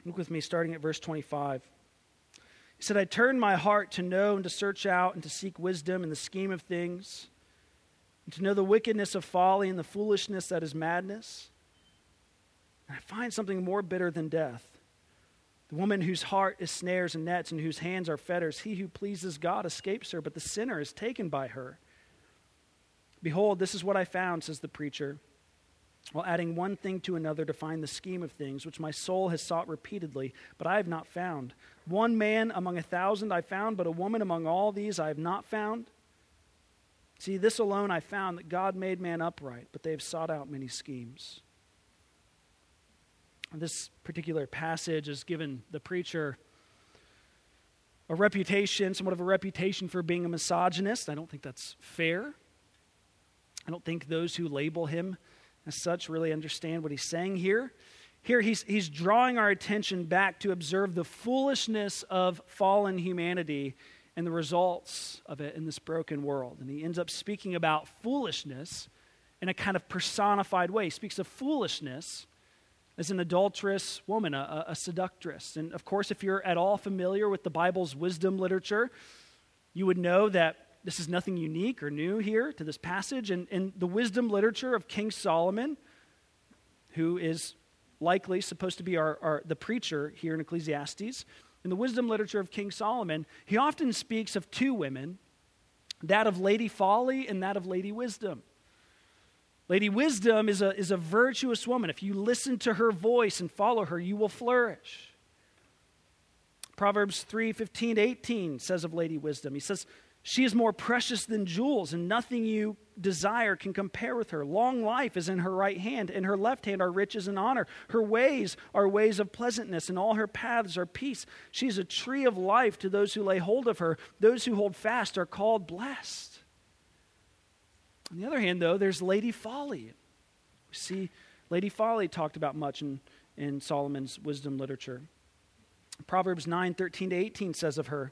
Look 0.06 0.18
with 0.18 0.32
me, 0.32 0.40
starting 0.40 0.74
at 0.74 0.82
verse 0.82 1.00
25. 1.00 1.64
He 2.78 2.84
said, 2.84 2.98
I 2.98 3.06
turned 3.06 3.40
my 3.40 3.56
heart 3.56 3.92
to 3.94 4.02
know 4.02 4.36
and 4.36 4.44
to 4.44 4.50
search 4.50 4.86
out 4.86 5.16
and 5.16 5.24
to 5.24 5.30
seek 5.30 5.58
wisdom 5.58 6.04
in 6.04 6.10
the 6.10 6.16
scheme 6.16 6.52
of 6.52 6.62
things, 6.62 7.28
and 8.26 8.34
to 8.36 8.44
know 8.44 8.54
the 8.54 8.64
wickedness 8.64 9.16
of 9.16 9.26
folly 9.26 9.70
and 9.70 9.80
the 9.80 9.84
foolishness 9.84 10.48
that 10.48 10.64
is 10.64 10.76
madness. 10.76 11.50
And 12.88 12.98
I 12.98 13.00
find 13.02 13.34
something 13.34 13.64
more 13.64 13.82
bitter 13.82 14.12
than 14.12 14.30
death 14.30 14.76
the 15.70 15.76
woman 15.76 16.02
whose 16.02 16.24
heart 16.24 16.58
is 16.60 16.70
snares 16.70 17.16
and 17.16 17.26
nets 17.26 17.52
and 17.52 17.60
whose 17.60 17.80
hands 17.80 18.08
are 18.08 18.18
fetters, 18.18 18.60
he 18.60 18.76
who 18.76 18.88
pleases 18.88 19.38
God 19.38 19.66
escapes 19.66 20.12
her, 20.12 20.22
but 20.22 20.34
the 20.34 20.40
sinner 20.40 20.80
is 20.80 20.94
taken 20.94 21.30
by 21.30 21.48
her. 21.48 21.80
Behold, 23.24 23.58
this 23.58 23.74
is 23.74 23.84
what 23.84 23.98
I 23.98 24.06
found, 24.06 24.44
says 24.44 24.60
the 24.60 24.68
preacher, 24.68 25.18
while 26.12 26.26
adding 26.26 26.56
one 26.56 26.78
thing 26.78 27.00
to 27.02 27.16
another 27.16 27.46
to 27.46 27.54
find 27.54 27.82
the 27.82 27.88
scheme 27.88 28.24
of 28.24 28.32
things, 28.32 28.66
which 28.66 28.80
my 28.80 28.92
soul 28.92 29.30
has 29.30 29.42
sought 29.42 29.68
repeatedly, 29.68 30.34
but 30.58 30.68
I 30.68 30.78
have 30.78 30.88
not 30.88 31.08
found. 31.08 31.54
One 31.86 32.18
man 32.18 32.52
among 32.54 32.78
a 32.78 32.84
thousand 32.84 33.32
I 33.32 33.42
found, 33.42 33.78
but 33.78 33.88
a 33.88 33.92
woman 33.92 34.22
among 34.22 34.46
all 34.46 34.72
these 34.72 35.00
I 35.00 35.08
have 35.08 35.18
not 35.18 35.46
found. 35.46 35.88
See, 37.20 37.38
this 37.38 37.60
alone 37.60 37.92
I 37.92 38.00
found 38.00 38.38
that 38.38 38.50
God 38.50 38.76
made 38.76 39.02
man 39.02 39.22
upright, 39.22 39.68
but 39.72 39.84
they 39.84 39.92
have 39.92 40.02
sought 40.02 40.30
out 40.30 40.50
many 40.50 40.68
schemes. 40.68 41.42
This 43.54 43.90
particular 44.04 44.48
passage 44.48 45.08
has 45.08 45.24
given 45.24 45.64
the 45.72 45.80
preacher 45.80 46.38
a 48.10 48.16
reputation, 48.16 48.94
somewhat 48.94 49.14
of 49.14 49.20
a 49.20 49.24
reputation 49.24 49.88
for 49.88 50.04
being 50.04 50.26
a 50.26 50.30
misogynist. 50.30 51.10
I 51.10 51.16
don't 51.16 51.30
think 51.30 51.42
that's 51.42 51.76
fair. 51.80 52.34
I 53.68 53.72
don't 53.72 53.84
think 53.84 54.08
those 54.08 54.36
who 54.36 54.48
label 54.48 54.86
him 54.86 55.18
as 55.66 55.76
such 55.76 56.10
really 56.10 56.32
understand 56.32 56.84
what 56.84 56.92
he's 56.92 57.04
saying 57.04 57.38
here. 57.38 57.74
Here, 58.22 58.42
he's, 58.42 58.64
he's 58.64 58.90
drawing 58.90 59.38
our 59.38 59.50
attention 59.50 60.06
back 60.06 60.40
to 60.40 60.52
observe 60.52 60.96
the 60.96 61.04
foolishness 61.04 62.04
of 62.04 62.42
fallen 62.48 62.98
humanity 62.98 63.76
and 64.16 64.26
the 64.26 64.32
results 64.32 65.22
of 65.26 65.42
it 65.42 65.56
in 65.56 65.66
this 65.66 65.78
broken 65.78 66.24
world. 66.24 66.58
And 66.60 66.70
he 66.70 66.84
ends 66.84 66.98
up 66.98 67.10
speaking 67.10 67.54
about 67.54 67.88
foolishness 68.02 68.90
in 69.42 69.50
a 69.50 69.54
kind 69.54 69.76
of 69.76 69.88
personified 69.90 70.72
way. 70.72 70.86
He 70.86 70.90
speaks 70.90 71.20
of 71.20 71.28
foolishness 71.28 72.26
as 72.98 73.12
an 73.12 73.20
adulterous 73.20 74.02
woman, 74.08 74.34
a, 74.34 74.66
a, 74.70 74.76
seductress. 74.76 75.58
And 75.58 75.74
of 75.74 75.84
course, 75.84 76.12
if 76.12 76.24
you're 76.24 76.44
at 76.46 76.58
all 76.58 76.78
familiar 76.78 77.28
with 77.28 77.44
the 77.44 77.50
Bible's 77.50 77.96
wisdom 77.96 78.38
literature, 78.38 78.90
you 79.74 79.86
would 79.86 79.98
know 79.98 80.30
that 80.30 80.65
this 80.86 81.00
is 81.00 81.10
nothing 81.10 81.36
unique 81.36 81.82
or 81.82 81.90
new 81.90 82.20
here 82.20 82.54
to 82.54 82.64
this 82.64 82.78
passage. 82.78 83.32
And 83.32 83.50
in 83.50 83.74
the 83.76 83.88
wisdom 83.88 84.30
literature 84.30 84.76
of 84.76 84.88
King 84.88 85.10
Solomon, 85.10 85.78
who 86.92 87.18
is 87.18 87.56
likely 88.00 88.40
supposed 88.40 88.78
to 88.78 88.84
be 88.84 88.96
our, 88.96 89.18
our, 89.22 89.42
the 89.46 89.56
preacher 89.56 90.14
here 90.16 90.36
in 90.36 90.42
Ecclesiastes, 90.42 91.26
in 91.64 91.70
the 91.72 91.76
wisdom 91.76 92.08
literature 92.08 92.40
of 92.40 92.52
King 92.52 92.70
Solomon, 92.70 93.26
he 93.48 93.58
often 93.58 93.92
speaks 93.92 94.36
of 94.36 94.50
two 94.52 94.76
women 94.76 95.18
that 96.04 96.28
of 96.28 96.40
Lady 96.40 96.68
Folly 96.68 97.28
and 97.28 97.42
that 97.42 97.58
of 97.58 97.66
Lady 97.66 97.92
Wisdom. 97.92 98.44
Lady 99.68 99.90
Wisdom 99.90 100.48
is 100.48 100.62
a, 100.62 100.78
is 100.78 100.92
a 100.92 100.98
virtuous 100.98 101.68
woman. 101.68 101.90
If 101.90 102.04
you 102.04 102.14
listen 102.14 102.60
to 102.60 102.76
her 102.76 102.92
voice 102.92 103.40
and 103.40 103.52
follow 103.52 103.86
her, 103.86 104.00
you 104.00 104.16
will 104.16 104.30
flourish. 104.30 105.16
Proverbs 106.76 107.24
3 107.24 107.54
15 107.54 107.98
18 107.98 108.60
says 108.60 108.84
of 108.84 108.94
Lady 108.94 109.18
Wisdom, 109.18 109.56
he 109.56 109.60
says, 109.60 109.88
She 110.28 110.44
is 110.44 110.56
more 110.56 110.74
precious 110.74 111.24
than 111.24 111.46
jewels, 111.46 111.94
and 111.94 112.08
nothing 112.08 112.46
you 112.46 112.78
desire 113.00 113.56
can 113.56 113.74
compare 113.74 114.16
with 114.16 114.32
her. 114.32 114.44
Long 114.44 114.84
life 114.84 115.16
is 115.16 115.30
in 115.30 115.38
her 115.38 115.54
right 115.54 115.78
hand, 115.78 116.10
in 116.10 116.24
her 116.24 116.36
left 116.36 116.66
hand 116.66 116.82
are 116.82 116.92
riches 116.92 117.28
and 117.28 117.38
honor. 117.38 117.68
Her 117.90 118.02
ways 118.02 118.58
are 118.74 118.90
ways 118.90 119.20
of 119.20 119.32
pleasantness, 119.32 119.88
and 119.88 120.00
all 120.00 120.16
her 120.16 120.26
paths 120.26 120.80
are 120.80 120.88
peace. 120.88 121.28
She 121.52 121.68
is 121.68 121.78
a 121.78 121.84
tree 121.84 122.26
of 122.26 122.40
life 122.40 122.80
to 122.80 122.90
those 122.90 123.14
who 123.14 123.22
lay 123.22 123.38
hold 123.38 123.68
of 123.68 123.78
her. 123.78 124.00
Those 124.20 124.46
who 124.46 124.56
hold 124.56 124.76
fast 124.76 125.16
are 125.20 125.28
called 125.28 125.68
blessed. 125.68 126.40
On 128.10 128.18
the 128.18 128.26
other 128.26 128.40
hand, 128.40 128.60
though, 128.60 128.80
there's 128.80 129.04
Lady 129.04 129.32
Folly. 129.32 129.94
We 130.70 130.76
see 130.76 131.12
Lady 131.52 131.70
Folly 131.70 132.08
talked 132.08 132.36
about 132.36 132.56
much 132.56 132.82
in, 132.82 133.00
in 133.38 133.62
Solomon's 133.62 134.18
wisdom 134.18 134.58
literature. 134.58 135.04
Proverbs 136.08 136.48
9 136.48 136.74
13 136.74 137.12
to 137.12 137.16
18 137.16 137.54
says 137.54 137.78
of 137.78 137.88
her, 137.88 138.12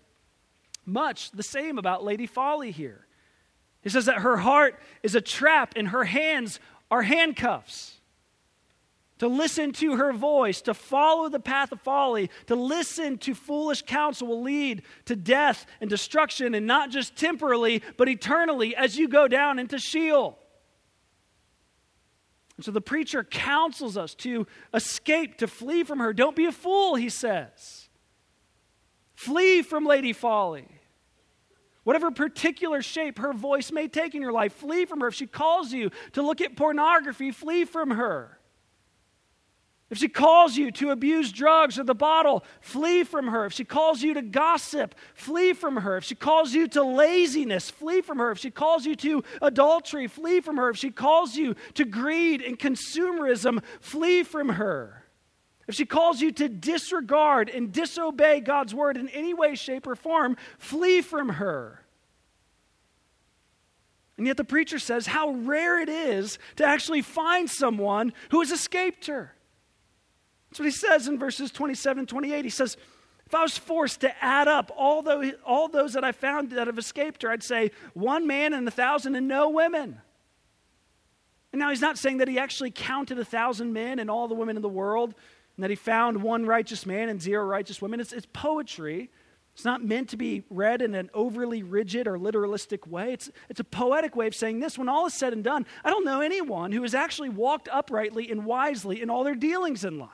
much 0.85 1.31
the 1.31 1.43
same 1.43 1.77
about 1.77 2.03
Lady 2.03 2.25
Folly 2.25 2.71
here. 2.71 3.05
He 3.81 3.89
says 3.89 4.05
that 4.05 4.19
her 4.19 4.37
heart 4.37 4.79
is 5.03 5.15
a 5.15 5.21
trap 5.21 5.73
and 5.75 5.87
her 5.87 6.03
hands 6.03 6.59
are 6.89 7.01
handcuffs. 7.01 7.97
To 9.19 9.27
listen 9.27 9.71
to 9.73 9.97
her 9.97 10.13
voice, 10.13 10.61
to 10.61 10.73
follow 10.73 11.29
the 11.29 11.39
path 11.39 11.71
of 11.71 11.79
folly, 11.81 12.31
to 12.47 12.55
listen 12.55 13.19
to 13.19 13.35
foolish 13.35 13.83
counsel 13.83 14.27
will 14.27 14.41
lead 14.41 14.81
to 15.05 15.15
death 15.15 15.67
and 15.79 15.89
destruction, 15.89 16.55
and 16.55 16.65
not 16.65 16.89
just 16.89 17.15
temporally, 17.15 17.83
but 17.97 18.09
eternally 18.09 18.75
as 18.75 18.97
you 18.97 19.07
go 19.07 19.27
down 19.27 19.59
into 19.59 19.77
Sheol. 19.77 20.39
And 22.57 22.65
so 22.65 22.71
the 22.71 22.81
preacher 22.81 23.23
counsels 23.23 23.95
us 23.95 24.15
to 24.15 24.47
escape, 24.73 25.37
to 25.37 25.47
flee 25.47 25.83
from 25.83 25.99
her. 25.99 26.13
Don't 26.13 26.35
be 26.35 26.45
a 26.45 26.51
fool, 26.51 26.95
he 26.95 27.09
says. 27.09 27.80
Flee 29.21 29.61
from 29.61 29.85
Lady 29.85 30.13
Folly. 30.13 30.67
Whatever 31.83 32.09
particular 32.09 32.81
shape 32.81 33.19
her 33.19 33.33
voice 33.33 33.71
may 33.71 33.87
take 33.87 34.15
in 34.15 34.21
your 34.23 34.31
life, 34.31 34.51
flee 34.51 34.85
from 34.85 34.99
her. 35.01 35.09
If 35.09 35.13
she 35.13 35.27
calls 35.27 35.71
you 35.71 35.91
to 36.13 36.23
look 36.23 36.41
at 36.41 36.55
pornography, 36.55 37.29
flee 37.29 37.65
from 37.65 37.91
her. 37.91 38.39
If 39.91 39.99
she 39.99 40.07
calls 40.07 40.57
you 40.57 40.71
to 40.71 40.89
abuse 40.89 41.31
drugs 41.31 41.77
or 41.77 41.83
the 41.83 41.93
bottle, 41.93 42.43
flee 42.61 43.03
from 43.03 43.27
her. 43.27 43.45
If 43.45 43.53
she 43.53 43.63
calls 43.63 44.01
you 44.01 44.15
to 44.15 44.23
gossip, 44.23 44.95
flee 45.13 45.53
from 45.53 45.75
her. 45.75 45.97
If 45.97 46.05
she 46.05 46.15
calls 46.15 46.55
you 46.55 46.67
to 46.69 46.81
laziness, 46.81 47.69
flee 47.69 48.01
from 48.01 48.17
her. 48.17 48.31
If 48.31 48.39
she 48.39 48.49
calls 48.49 48.87
you 48.87 48.95
to 48.95 49.23
adultery, 49.39 50.07
flee 50.07 50.41
from 50.41 50.57
her. 50.57 50.71
If 50.71 50.77
she 50.77 50.89
calls 50.89 51.35
you 51.35 51.55
to 51.75 51.85
greed 51.85 52.41
and 52.41 52.57
consumerism, 52.57 53.63
flee 53.81 54.23
from 54.23 54.49
her. 54.49 55.00
If 55.71 55.75
she 55.75 55.85
calls 55.85 56.19
you 56.19 56.33
to 56.33 56.49
disregard 56.49 57.47
and 57.47 57.71
disobey 57.71 58.41
God's 58.41 58.75
word 58.75 58.97
in 58.97 59.07
any 59.07 59.33
way, 59.33 59.55
shape, 59.55 59.87
or 59.87 59.95
form, 59.95 60.35
flee 60.57 60.99
from 60.99 61.29
her. 61.29 61.85
And 64.17 64.27
yet 64.27 64.35
the 64.35 64.43
preacher 64.43 64.79
says 64.79 65.07
how 65.07 65.29
rare 65.29 65.79
it 65.79 65.87
is 65.87 66.39
to 66.57 66.65
actually 66.65 67.01
find 67.01 67.49
someone 67.49 68.11
who 68.31 68.41
has 68.41 68.51
escaped 68.51 69.05
her. 69.05 69.33
That's 70.49 70.59
what 70.59 70.65
he 70.65 70.71
says 70.71 71.07
in 71.07 71.17
verses 71.17 71.51
27 71.51 71.99
and 71.99 72.09
28. 72.09 72.43
He 72.43 72.51
says, 72.51 72.75
If 73.25 73.33
I 73.33 73.41
was 73.41 73.57
forced 73.57 74.01
to 74.01 74.13
add 74.21 74.49
up 74.49 74.73
all 74.75 75.01
those, 75.01 75.31
all 75.45 75.69
those 75.69 75.93
that 75.93 76.03
I 76.03 76.11
found 76.11 76.49
that 76.49 76.67
have 76.67 76.79
escaped 76.79 77.23
her, 77.23 77.29
I'd 77.29 77.43
say 77.43 77.71
one 77.93 78.27
man 78.27 78.53
and 78.53 78.67
a 78.67 78.71
thousand 78.71 79.15
and 79.15 79.29
no 79.29 79.49
women. 79.49 80.01
And 81.53 81.59
now 81.61 81.69
he's 81.69 81.79
not 81.79 81.97
saying 81.97 82.17
that 82.17 82.27
he 82.27 82.37
actually 82.37 82.71
counted 82.71 83.17
a 83.19 83.25
thousand 83.25 83.71
men 83.71 83.99
and 83.99 84.11
all 84.11 84.27
the 84.27 84.35
women 84.35 84.57
in 84.57 84.61
the 84.61 84.67
world, 84.67 85.15
and 85.55 85.63
that 85.63 85.69
he 85.69 85.75
found 85.75 86.21
one 86.21 86.45
righteous 86.45 86.85
man 86.85 87.09
and 87.09 87.21
zero 87.21 87.43
righteous 87.45 87.81
women. 87.81 87.99
It's, 87.99 88.13
it's 88.13 88.27
poetry. 88.31 89.09
It's 89.53 89.65
not 89.65 89.83
meant 89.83 90.09
to 90.09 90.17
be 90.17 90.43
read 90.49 90.81
in 90.81 90.95
an 90.95 91.09
overly 91.13 91.61
rigid 91.61 92.07
or 92.07 92.17
literalistic 92.17 92.87
way. 92.87 93.13
It's, 93.13 93.29
it's 93.49 93.59
a 93.59 93.65
poetic 93.65 94.15
way 94.15 94.27
of 94.27 94.35
saying 94.35 94.59
this. 94.59 94.77
When 94.77 94.87
all 94.87 95.05
is 95.05 95.13
said 95.13 95.33
and 95.33 95.43
done, 95.43 95.65
I 95.83 95.89
don't 95.89 96.05
know 96.05 96.21
anyone 96.21 96.71
who 96.71 96.81
has 96.83 96.95
actually 96.95 97.29
walked 97.29 97.67
uprightly 97.71 98.31
and 98.31 98.45
wisely 98.45 99.01
in 99.01 99.09
all 99.09 99.23
their 99.23 99.35
dealings 99.35 99.83
in 99.83 99.99
life. 99.99 100.09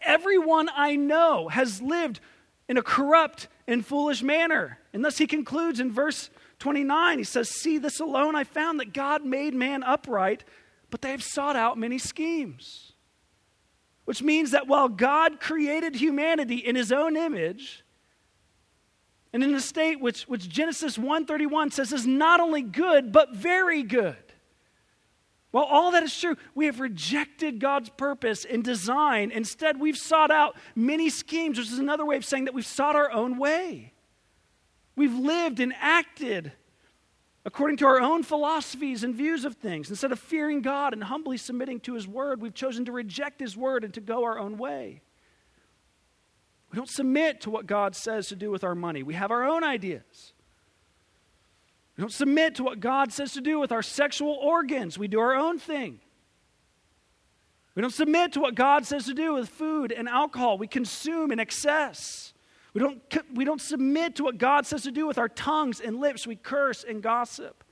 Everyone 0.00 0.68
I 0.74 0.96
know 0.96 1.48
has 1.48 1.80
lived 1.80 2.20
in 2.68 2.76
a 2.76 2.82
corrupt 2.82 3.48
and 3.66 3.84
foolish 3.84 4.22
manner. 4.22 4.78
And 4.92 5.04
thus 5.04 5.18
he 5.18 5.26
concludes 5.26 5.80
in 5.80 5.92
verse 5.92 6.30
29. 6.58 7.18
He 7.18 7.24
says, 7.24 7.48
See, 7.48 7.78
this 7.78 8.00
alone 8.00 8.34
I 8.34 8.44
found 8.44 8.80
that 8.80 8.92
God 8.92 9.24
made 9.24 9.54
man 9.54 9.82
upright, 9.82 10.44
but 10.90 11.02
they 11.02 11.10
have 11.10 11.22
sought 11.22 11.56
out 11.56 11.78
many 11.78 11.98
schemes. 11.98 12.92
Which 14.04 14.22
means 14.22 14.52
that 14.52 14.66
while 14.66 14.88
God 14.88 15.38
created 15.38 15.94
humanity 15.94 16.56
in 16.56 16.76
his 16.76 16.92
own 16.92 17.16
image, 17.16 17.84
and 19.32 19.44
in 19.44 19.54
a 19.54 19.60
state 19.60 20.00
which, 20.00 20.22
which 20.22 20.48
Genesis 20.48 20.96
1:31 20.96 21.70
says 21.72 21.92
is 21.92 22.06
not 22.06 22.40
only 22.40 22.62
good, 22.62 23.12
but 23.12 23.34
very 23.34 23.82
good. 23.82 24.16
While 25.50 25.64
all 25.64 25.90
that 25.92 26.02
is 26.02 26.18
true, 26.18 26.36
we 26.54 26.66
have 26.66 26.80
rejected 26.80 27.58
God's 27.58 27.88
purpose 27.90 28.44
and 28.44 28.62
design. 28.62 29.30
Instead, 29.30 29.80
we've 29.80 29.96
sought 29.96 30.30
out 30.30 30.56
many 30.74 31.08
schemes, 31.08 31.58
which 31.58 31.68
is 31.68 31.78
another 31.78 32.04
way 32.04 32.16
of 32.16 32.24
saying 32.24 32.44
that 32.44 32.54
we've 32.54 32.66
sought 32.66 32.96
our 32.96 33.10
own 33.10 33.38
way. 33.38 33.94
We've 34.94 35.14
lived 35.14 35.60
and 35.60 35.72
acted 35.78 36.52
according 37.44 37.76
to 37.78 37.86
our 37.86 38.00
own 38.00 38.22
philosophies 38.22 39.04
and 39.04 39.14
views 39.14 39.44
of 39.44 39.54
things. 39.56 39.90
Instead 39.90 40.12
of 40.12 40.18
fearing 40.18 40.60
God 40.60 40.92
and 40.92 41.04
humbly 41.04 41.36
submitting 41.36 41.80
to 41.80 41.94
His 41.94 42.06
word, 42.06 42.40
we've 42.40 42.54
chosen 42.54 42.84
to 42.86 42.92
reject 42.92 43.40
His 43.40 43.56
word 43.56 43.84
and 43.84 43.94
to 43.94 44.00
go 44.00 44.24
our 44.24 44.38
own 44.38 44.58
way. 44.58 45.00
We 46.70 46.76
don't 46.76 46.90
submit 46.90 47.40
to 47.42 47.50
what 47.50 47.66
God 47.66 47.96
says 47.96 48.28
to 48.28 48.36
do 48.36 48.50
with 48.50 48.64
our 48.64 48.74
money, 48.74 49.02
we 49.02 49.14
have 49.14 49.30
our 49.30 49.44
own 49.44 49.64
ideas. 49.64 50.32
We 51.96 52.02
don't 52.02 52.12
submit 52.12 52.54
to 52.56 52.62
what 52.62 52.78
God 52.78 53.12
says 53.12 53.32
to 53.32 53.40
do 53.40 53.58
with 53.58 53.72
our 53.72 53.82
sexual 53.82 54.34
organs. 54.34 54.96
We 54.96 55.08
do 55.08 55.18
our 55.18 55.34
own 55.34 55.58
thing. 55.58 55.98
We 57.74 57.82
don't 57.82 57.94
submit 57.94 58.32
to 58.34 58.40
what 58.40 58.54
God 58.54 58.86
says 58.86 59.06
to 59.06 59.14
do 59.14 59.34
with 59.34 59.48
food 59.48 59.90
and 59.90 60.08
alcohol. 60.08 60.58
We 60.58 60.68
consume 60.68 61.32
in 61.32 61.40
excess. 61.40 62.34
We 62.78 62.84
don't, 62.84 63.34
we 63.34 63.44
don't 63.44 63.60
submit 63.60 64.14
to 64.16 64.22
what 64.22 64.38
God 64.38 64.64
says 64.64 64.84
to 64.84 64.92
do 64.92 65.04
with 65.04 65.18
our 65.18 65.28
tongues 65.28 65.80
and 65.80 65.98
lips. 65.98 66.28
We 66.28 66.36
curse 66.36 66.84
and 66.84 67.02
gossip. 67.02 67.64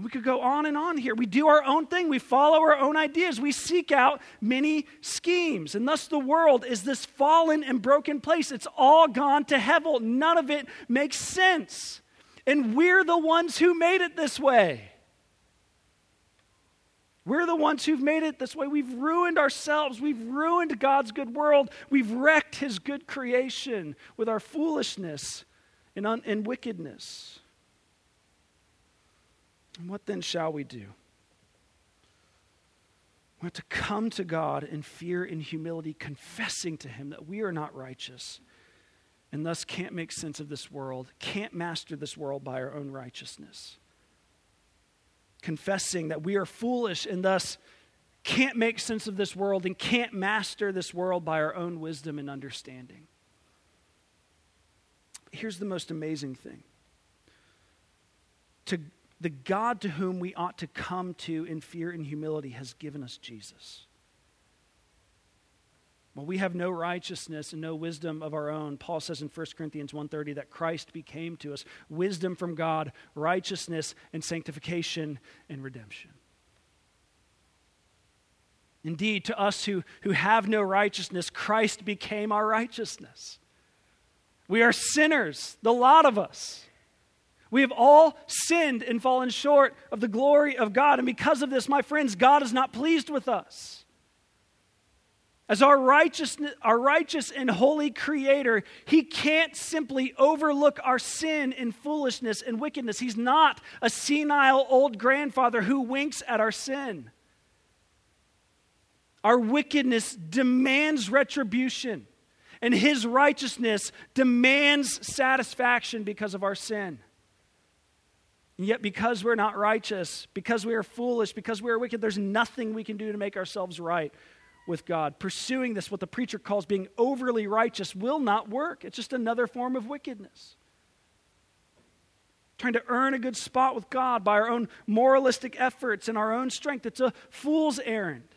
We 0.00 0.08
could 0.08 0.22
go 0.22 0.40
on 0.40 0.66
and 0.66 0.76
on 0.76 0.98
here. 0.98 1.16
We 1.16 1.26
do 1.26 1.48
our 1.48 1.64
own 1.64 1.88
thing. 1.88 2.08
We 2.08 2.20
follow 2.20 2.60
our 2.60 2.76
own 2.76 2.96
ideas. 2.96 3.40
We 3.40 3.50
seek 3.50 3.90
out 3.90 4.20
many 4.40 4.86
schemes. 5.00 5.74
And 5.74 5.88
thus, 5.88 6.06
the 6.06 6.20
world 6.20 6.64
is 6.64 6.84
this 6.84 7.04
fallen 7.04 7.64
and 7.64 7.82
broken 7.82 8.20
place. 8.20 8.52
It's 8.52 8.68
all 8.76 9.08
gone 9.08 9.46
to 9.46 9.58
hell. 9.58 9.98
None 9.98 10.38
of 10.38 10.48
it 10.48 10.68
makes 10.88 11.16
sense. 11.16 12.00
And 12.46 12.76
we're 12.76 13.02
the 13.02 13.18
ones 13.18 13.58
who 13.58 13.76
made 13.76 14.00
it 14.00 14.16
this 14.16 14.38
way. 14.38 14.92
We're 17.26 17.46
the 17.46 17.56
ones 17.56 17.84
who've 17.84 18.02
made 18.02 18.22
it 18.22 18.38
this 18.38 18.54
way. 18.54 18.66
We've 18.66 18.92
ruined 18.94 19.38
ourselves. 19.38 20.00
We've 20.00 20.22
ruined 20.26 20.78
God's 20.78 21.10
good 21.10 21.34
world. 21.34 21.70
We've 21.88 22.10
wrecked 22.10 22.56
His 22.56 22.78
good 22.78 23.06
creation 23.06 23.96
with 24.16 24.28
our 24.28 24.40
foolishness 24.40 25.44
and, 25.96 26.06
un- 26.06 26.22
and 26.26 26.46
wickedness. 26.46 27.40
And 29.78 29.88
what 29.88 30.06
then 30.06 30.20
shall 30.20 30.52
we 30.52 30.64
do? 30.64 30.86
We 33.40 33.46
have 33.46 33.54
to 33.54 33.64
come 33.70 34.10
to 34.10 34.24
God 34.24 34.64
in 34.64 34.82
fear 34.82 35.24
and 35.24 35.42
humility, 35.42 35.94
confessing 35.94 36.76
to 36.78 36.88
Him 36.88 37.10
that 37.10 37.26
we 37.26 37.40
are 37.40 37.52
not 37.52 37.74
righteous 37.74 38.40
and 39.34 39.44
thus 39.44 39.64
can't 39.64 39.92
make 39.92 40.12
sense 40.12 40.38
of 40.38 40.48
this 40.48 40.70
world, 40.70 41.12
can't 41.18 41.52
master 41.52 41.96
this 41.96 42.16
world 42.16 42.44
by 42.44 42.62
our 42.62 42.72
own 42.72 42.92
righteousness. 42.92 43.78
Confessing 45.44 46.08
that 46.08 46.22
we 46.22 46.36
are 46.36 46.46
foolish 46.46 47.04
and 47.04 47.22
thus 47.22 47.58
can't 48.22 48.56
make 48.56 48.78
sense 48.78 49.06
of 49.06 49.18
this 49.18 49.36
world 49.36 49.66
and 49.66 49.76
can't 49.76 50.14
master 50.14 50.72
this 50.72 50.94
world 50.94 51.22
by 51.22 51.42
our 51.42 51.54
own 51.54 51.80
wisdom 51.80 52.18
and 52.18 52.30
understanding. 52.30 53.06
Here's 55.32 55.58
the 55.58 55.66
most 55.66 55.90
amazing 55.90 56.34
thing 56.34 56.62
to 58.64 58.78
the 59.20 59.28
God 59.28 59.82
to 59.82 59.90
whom 59.90 60.18
we 60.18 60.34
ought 60.34 60.56
to 60.58 60.66
come 60.66 61.12
to 61.14 61.44
in 61.44 61.60
fear 61.60 61.90
and 61.90 62.06
humility 62.06 62.48
has 62.50 62.72
given 62.72 63.04
us 63.04 63.18
Jesus. 63.18 63.84
Well, 66.14 66.26
we 66.26 66.38
have 66.38 66.54
no 66.54 66.70
righteousness 66.70 67.52
and 67.52 67.60
no 67.60 67.74
wisdom 67.74 68.22
of 68.22 68.34
our 68.34 68.48
own. 68.48 68.76
Paul 68.76 69.00
says 69.00 69.20
in 69.20 69.28
1 69.28 69.56
Corinthians 69.56 69.92
1:30 69.92 70.34
that 70.34 70.50
Christ 70.50 70.92
became 70.92 71.36
to 71.38 71.52
us 71.52 71.64
wisdom 71.88 72.36
from 72.36 72.54
God, 72.54 72.92
righteousness 73.14 73.94
and 74.12 74.22
sanctification 74.22 75.18
and 75.48 75.64
redemption. 75.64 76.12
Indeed, 78.84 79.24
to 79.24 79.38
us 79.38 79.64
who, 79.64 79.82
who 80.02 80.10
have 80.10 80.46
no 80.46 80.60
righteousness, 80.62 81.30
Christ 81.30 81.84
became 81.84 82.30
our 82.30 82.46
righteousness. 82.46 83.38
We 84.46 84.62
are 84.62 84.72
sinners, 84.72 85.56
the 85.62 85.72
lot 85.72 86.04
of 86.04 86.18
us. 86.18 86.66
We 87.50 87.62
have 87.62 87.72
all 87.72 88.18
sinned 88.26 88.82
and 88.82 89.00
fallen 89.00 89.30
short 89.30 89.74
of 89.90 90.00
the 90.00 90.08
glory 90.08 90.56
of 90.58 90.72
God. 90.72 90.98
And 90.98 91.06
because 91.06 91.40
of 91.40 91.50
this, 91.50 91.68
my 91.68 91.82
friends, 91.82 92.14
God 92.14 92.42
is 92.42 92.52
not 92.52 92.72
pleased 92.72 93.08
with 93.08 93.26
us. 93.26 93.83
As 95.46 95.60
our, 95.60 95.78
righteous, 95.78 96.38
our 96.62 96.78
righteous 96.78 97.30
and 97.30 97.50
holy 97.50 97.90
Creator, 97.90 98.62
He 98.86 99.02
can't 99.02 99.54
simply 99.54 100.14
overlook 100.16 100.80
our 100.82 100.98
sin 100.98 101.52
and 101.52 101.74
foolishness 101.74 102.40
and 102.40 102.58
wickedness. 102.58 102.98
He's 102.98 103.16
not 103.16 103.60
a 103.82 103.90
senile 103.90 104.66
old 104.70 104.98
grandfather 104.98 105.60
who 105.60 105.80
winks 105.80 106.22
at 106.26 106.40
our 106.40 106.52
sin. 106.52 107.10
Our 109.22 109.38
wickedness 109.38 110.14
demands 110.14 111.10
retribution, 111.10 112.06
and 112.62 112.72
His 112.72 113.06
righteousness 113.06 113.92
demands 114.14 115.06
satisfaction 115.06 116.04
because 116.04 116.34
of 116.34 116.42
our 116.42 116.54
sin. 116.54 117.00
And 118.56 118.66
yet, 118.66 118.80
because 118.80 119.24
we're 119.24 119.34
not 119.34 119.58
righteous, 119.58 120.26
because 120.32 120.64
we 120.64 120.74
are 120.74 120.84
foolish, 120.84 121.32
because 121.34 121.60
we 121.60 121.70
are 121.70 121.78
wicked, 121.78 122.00
there's 122.00 122.16
nothing 122.16 122.72
we 122.72 122.84
can 122.84 122.96
do 122.96 123.12
to 123.12 123.18
make 123.18 123.36
ourselves 123.36 123.78
right 123.78 124.14
with 124.66 124.86
God. 124.86 125.18
Pursuing 125.18 125.74
this, 125.74 125.90
what 125.90 126.00
the 126.00 126.06
preacher 126.06 126.38
calls 126.38 126.66
being 126.66 126.88
overly 126.96 127.46
righteous, 127.46 127.94
will 127.94 128.18
not 128.18 128.48
work. 128.48 128.84
It's 128.84 128.96
just 128.96 129.12
another 129.12 129.46
form 129.46 129.76
of 129.76 129.86
wickedness. 129.86 130.56
Trying 132.56 132.74
to 132.74 132.82
earn 132.88 133.14
a 133.14 133.18
good 133.18 133.36
spot 133.36 133.74
with 133.74 133.90
God 133.90 134.24
by 134.24 134.34
our 134.34 134.48
own 134.48 134.68
moralistic 134.86 135.60
efforts 135.60 136.08
and 136.08 136.16
our 136.16 136.32
own 136.32 136.50
strength, 136.50 136.86
it's 136.86 137.00
a 137.00 137.12
fool's 137.30 137.78
errand. 137.80 138.28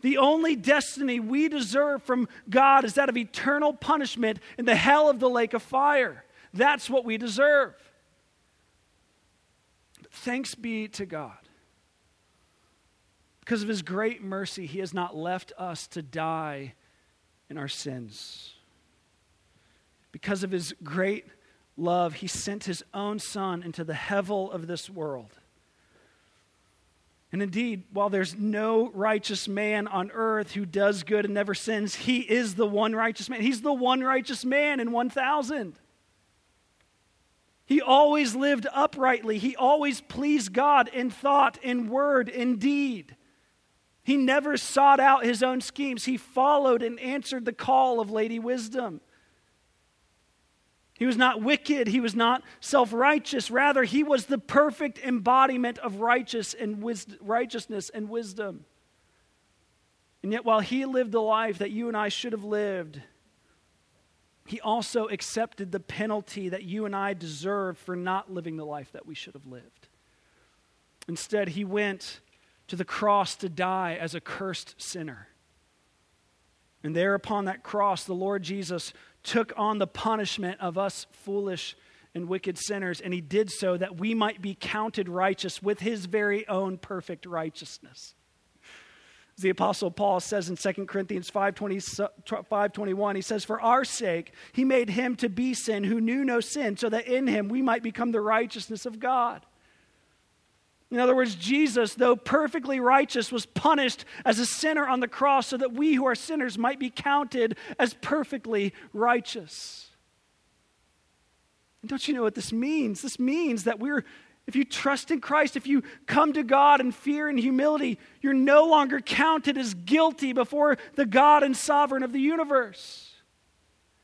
The 0.00 0.18
only 0.18 0.56
destiny 0.56 1.20
we 1.20 1.48
deserve 1.48 2.02
from 2.02 2.28
God 2.50 2.84
is 2.84 2.94
that 2.94 3.08
of 3.08 3.16
eternal 3.16 3.72
punishment 3.72 4.40
in 4.58 4.64
the 4.64 4.74
hell 4.74 5.08
of 5.08 5.20
the 5.20 5.30
lake 5.30 5.54
of 5.54 5.62
fire. 5.62 6.24
That's 6.52 6.90
what 6.90 7.04
we 7.04 7.18
deserve. 7.18 7.74
But 10.02 10.12
thanks 10.12 10.54
be 10.54 10.88
to 10.88 11.06
God. 11.06 11.38
Because 13.42 13.62
of 13.62 13.68
his 13.68 13.82
great 13.82 14.22
mercy, 14.22 14.66
he 14.66 14.78
has 14.78 14.94
not 14.94 15.14
left 15.14 15.52
us 15.58 15.86
to 15.88 16.02
die 16.02 16.74
in 17.50 17.58
our 17.58 17.68
sins. 17.68 18.54
Because 20.10 20.42
of 20.42 20.50
his 20.50 20.74
great 20.82 21.26
love, 21.76 22.14
he 22.14 22.26
sent 22.26 22.64
his 22.64 22.82
own 22.94 23.18
son 23.18 23.62
into 23.62 23.84
the 23.84 23.92
hevel 23.92 24.50
of 24.52 24.66
this 24.66 24.88
world 24.88 25.38
and 27.32 27.42
indeed, 27.42 27.84
while 27.92 28.10
there's 28.10 28.36
no 28.36 28.90
righteous 28.90 29.48
man 29.48 29.88
on 29.88 30.10
earth 30.12 30.52
who 30.52 30.66
does 30.66 31.02
good 31.02 31.24
and 31.24 31.32
never 31.32 31.54
sins, 31.54 31.94
he 31.94 32.20
is 32.20 32.54
the 32.54 32.66
one 32.66 32.94
righteous 32.94 33.30
man. 33.30 33.40
He's 33.40 33.62
the 33.62 33.72
one 33.72 34.02
righteous 34.02 34.44
man 34.44 34.80
in 34.80 34.92
1,000. 34.92 35.78
He 37.64 37.80
always 37.80 38.34
lived 38.34 38.66
uprightly. 38.70 39.38
He 39.38 39.56
always 39.56 40.02
pleased 40.02 40.52
God 40.52 40.88
in 40.92 41.08
thought, 41.08 41.56
in 41.62 41.88
word, 41.88 42.28
in 42.28 42.58
deed. 42.58 43.16
He 44.02 44.16
never 44.16 44.56
sought 44.56 45.00
out 45.00 45.24
his 45.24 45.42
own 45.42 45.60
schemes. 45.60 46.04
He 46.04 46.16
followed 46.16 46.82
and 46.82 46.98
answered 46.98 47.44
the 47.44 47.52
call 47.52 48.00
of 48.00 48.10
Lady 48.10 48.38
Wisdom. 48.38 49.00
He 50.94 51.06
was 51.06 51.16
not 51.16 51.42
wicked. 51.42 51.88
He 51.88 52.00
was 52.00 52.14
not 52.14 52.42
self 52.60 52.92
righteous. 52.92 53.50
Rather, 53.50 53.84
he 53.84 54.02
was 54.02 54.26
the 54.26 54.38
perfect 54.38 54.98
embodiment 54.98 55.78
of 55.78 56.00
righteous 56.00 56.54
and 56.54 56.84
righteousness 57.20 57.90
and 57.90 58.08
wisdom. 58.08 58.64
And 60.22 60.32
yet, 60.32 60.44
while 60.44 60.60
he 60.60 60.84
lived 60.84 61.12
the 61.12 61.22
life 61.22 61.58
that 61.58 61.70
you 61.70 61.88
and 61.88 61.96
I 61.96 62.08
should 62.08 62.32
have 62.32 62.44
lived, 62.44 63.00
he 64.46 64.60
also 64.60 65.06
accepted 65.08 65.72
the 65.72 65.80
penalty 65.80 66.48
that 66.48 66.64
you 66.64 66.86
and 66.86 66.94
I 66.94 67.14
deserve 67.14 67.78
for 67.78 67.96
not 67.96 68.32
living 68.32 68.56
the 68.56 68.66
life 68.66 68.92
that 68.92 69.06
we 69.06 69.14
should 69.14 69.34
have 69.34 69.46
lived. 69.46 69.88
Instead, 71.08 71.48
he 71.48 71.64
went 71.64 72.20
to 72.72 72.76
the 72.76 72.84
cross 72.86 73.36
to 73.36 73.50
die 73.50 73.98
as 74.00 74.14
a 74.14 74.20
cursed 74.20 74.80
sinner. 74.80 75.28
And 76.82 76.96
there 76.96 77.12
upon 77.12 77.44
that 77.44 77.62
cross, 77.62 78.04
the 78.04 78.14
Lord 78.14 78.42
Jesus 78.42 78.94
took 79.22 79.52
on 79.58 79.76
the 79.76 79.86
punishment 79.86 80.58
of 80.58 80.78
us 80.78 81.06
foolish 81.10 81.76
and 82.14 82.28
wicked 82.28 82.56
sinners, 82.56 83.02
and 83.02 83.12
he 83.12 83.20
did 83.20 83.50
so 83.50 83.76
that 83.76 84.00
we 84.00 84.14
might 84.14 84.40
be 84.40 84.56
counted 84.58 85.10
righteous 85.10 85.62
with 85.62 85.80
his 85.80 86.06
very 86.06 86.48
own 86.48 86.78
perfect 86.78 87.26
righteousness. 87.26 88.14
As 89.36 89.42
the 89.42 89.50
Apostle 89.50 89.90
Paul 89.90 90.20
says 90.20 90.48
in 90.48 90.56
2 90.56 90.86
Corinthians 90.86 91.30
5.21, 91.30 93.14
he 93.14 93.20
says, 93.20 93.44
For 93.44 93.60
our 93.60 93.84
sake 93.84 94.32
he 94.54 94.64
made 94.64 94.88
him 94.88 95.14
to 95.16 95.28
be 95.28 95.52
sin 95.52 95.84
who 95.84 96.00
knew 96.00 96.24
no 96.24 96.40
sin, 96.40 96.78
so 96.78 96.88
that 96.88 97.06
in 97.06 97.26
him 97.26 97.50
we 97.50 97.60
might 97.60 97.82
become 97.82 98.12
the 98.12 98.22
righteousness 98.22 98.86
of 98.86 98.98
God. 98.98 99.44
In 100.92 101.00
other 101.00 101.16
words, 101.16 101.34
Jesus, 101.34 101.94
though 101.94 102.14
perfectly 102.14 102.78
righteous, 102.78 103.32
was 103.32 103.46
punished 103.46 104.04
as 104.26 104.38
a 104.38 104.44
sinner 104.44 104.86
on 104.86 105.00
the 105.00 105.08
cross 105.08 105.46
so 105.46 105.56
that 105.56 105.72
we 105.72 105.94
who 105.94 106.06
are 106.06 106.14
sinners 106.14 106.58
might 106.58 106.78
be 106.78 106.90
counted 106.90 107.56
as 107.78 107.94
perfectly 107.94 108.74
righteous. 108.92 109.88
And 111.80 111.88
don't 111.88 112.06
you 112.06 112.12
know 112.12 112.22
what 112.22 112.34
this 112.34 112.52
means? 112.52 113.00
This 113.00 113.18
means 113.18 113.64
that 113.64 113.78
we're, 113.78 114.04
if 114.46 114.54
you 114.54 114.66
trust 114.66 115.10
in 115.10 115.22
Christ, 115.22 115.56
if 115.56 115.66
you 115.66 115.82
come 116.04 116.34
to 116.34 116.42
God 116.42 116.82
in 116.82 116.92
fear 116.92 117.26
and 117.26 117.38
humility, 117.38 117.98
you're 118.20 118.34
no 118.34 118.66
longer 118.66 119.00
counted 119.00 119.56
as 119.56 119.72
guilty 119.72 120.34
before 120.34 120.76
the 120.96 121.06
God 121.06 121.42
and 121.42 121.56
sovereign 121.56 122.02
of 122.02 122.12
the 122.12 122.20
universe. 122.20 123.11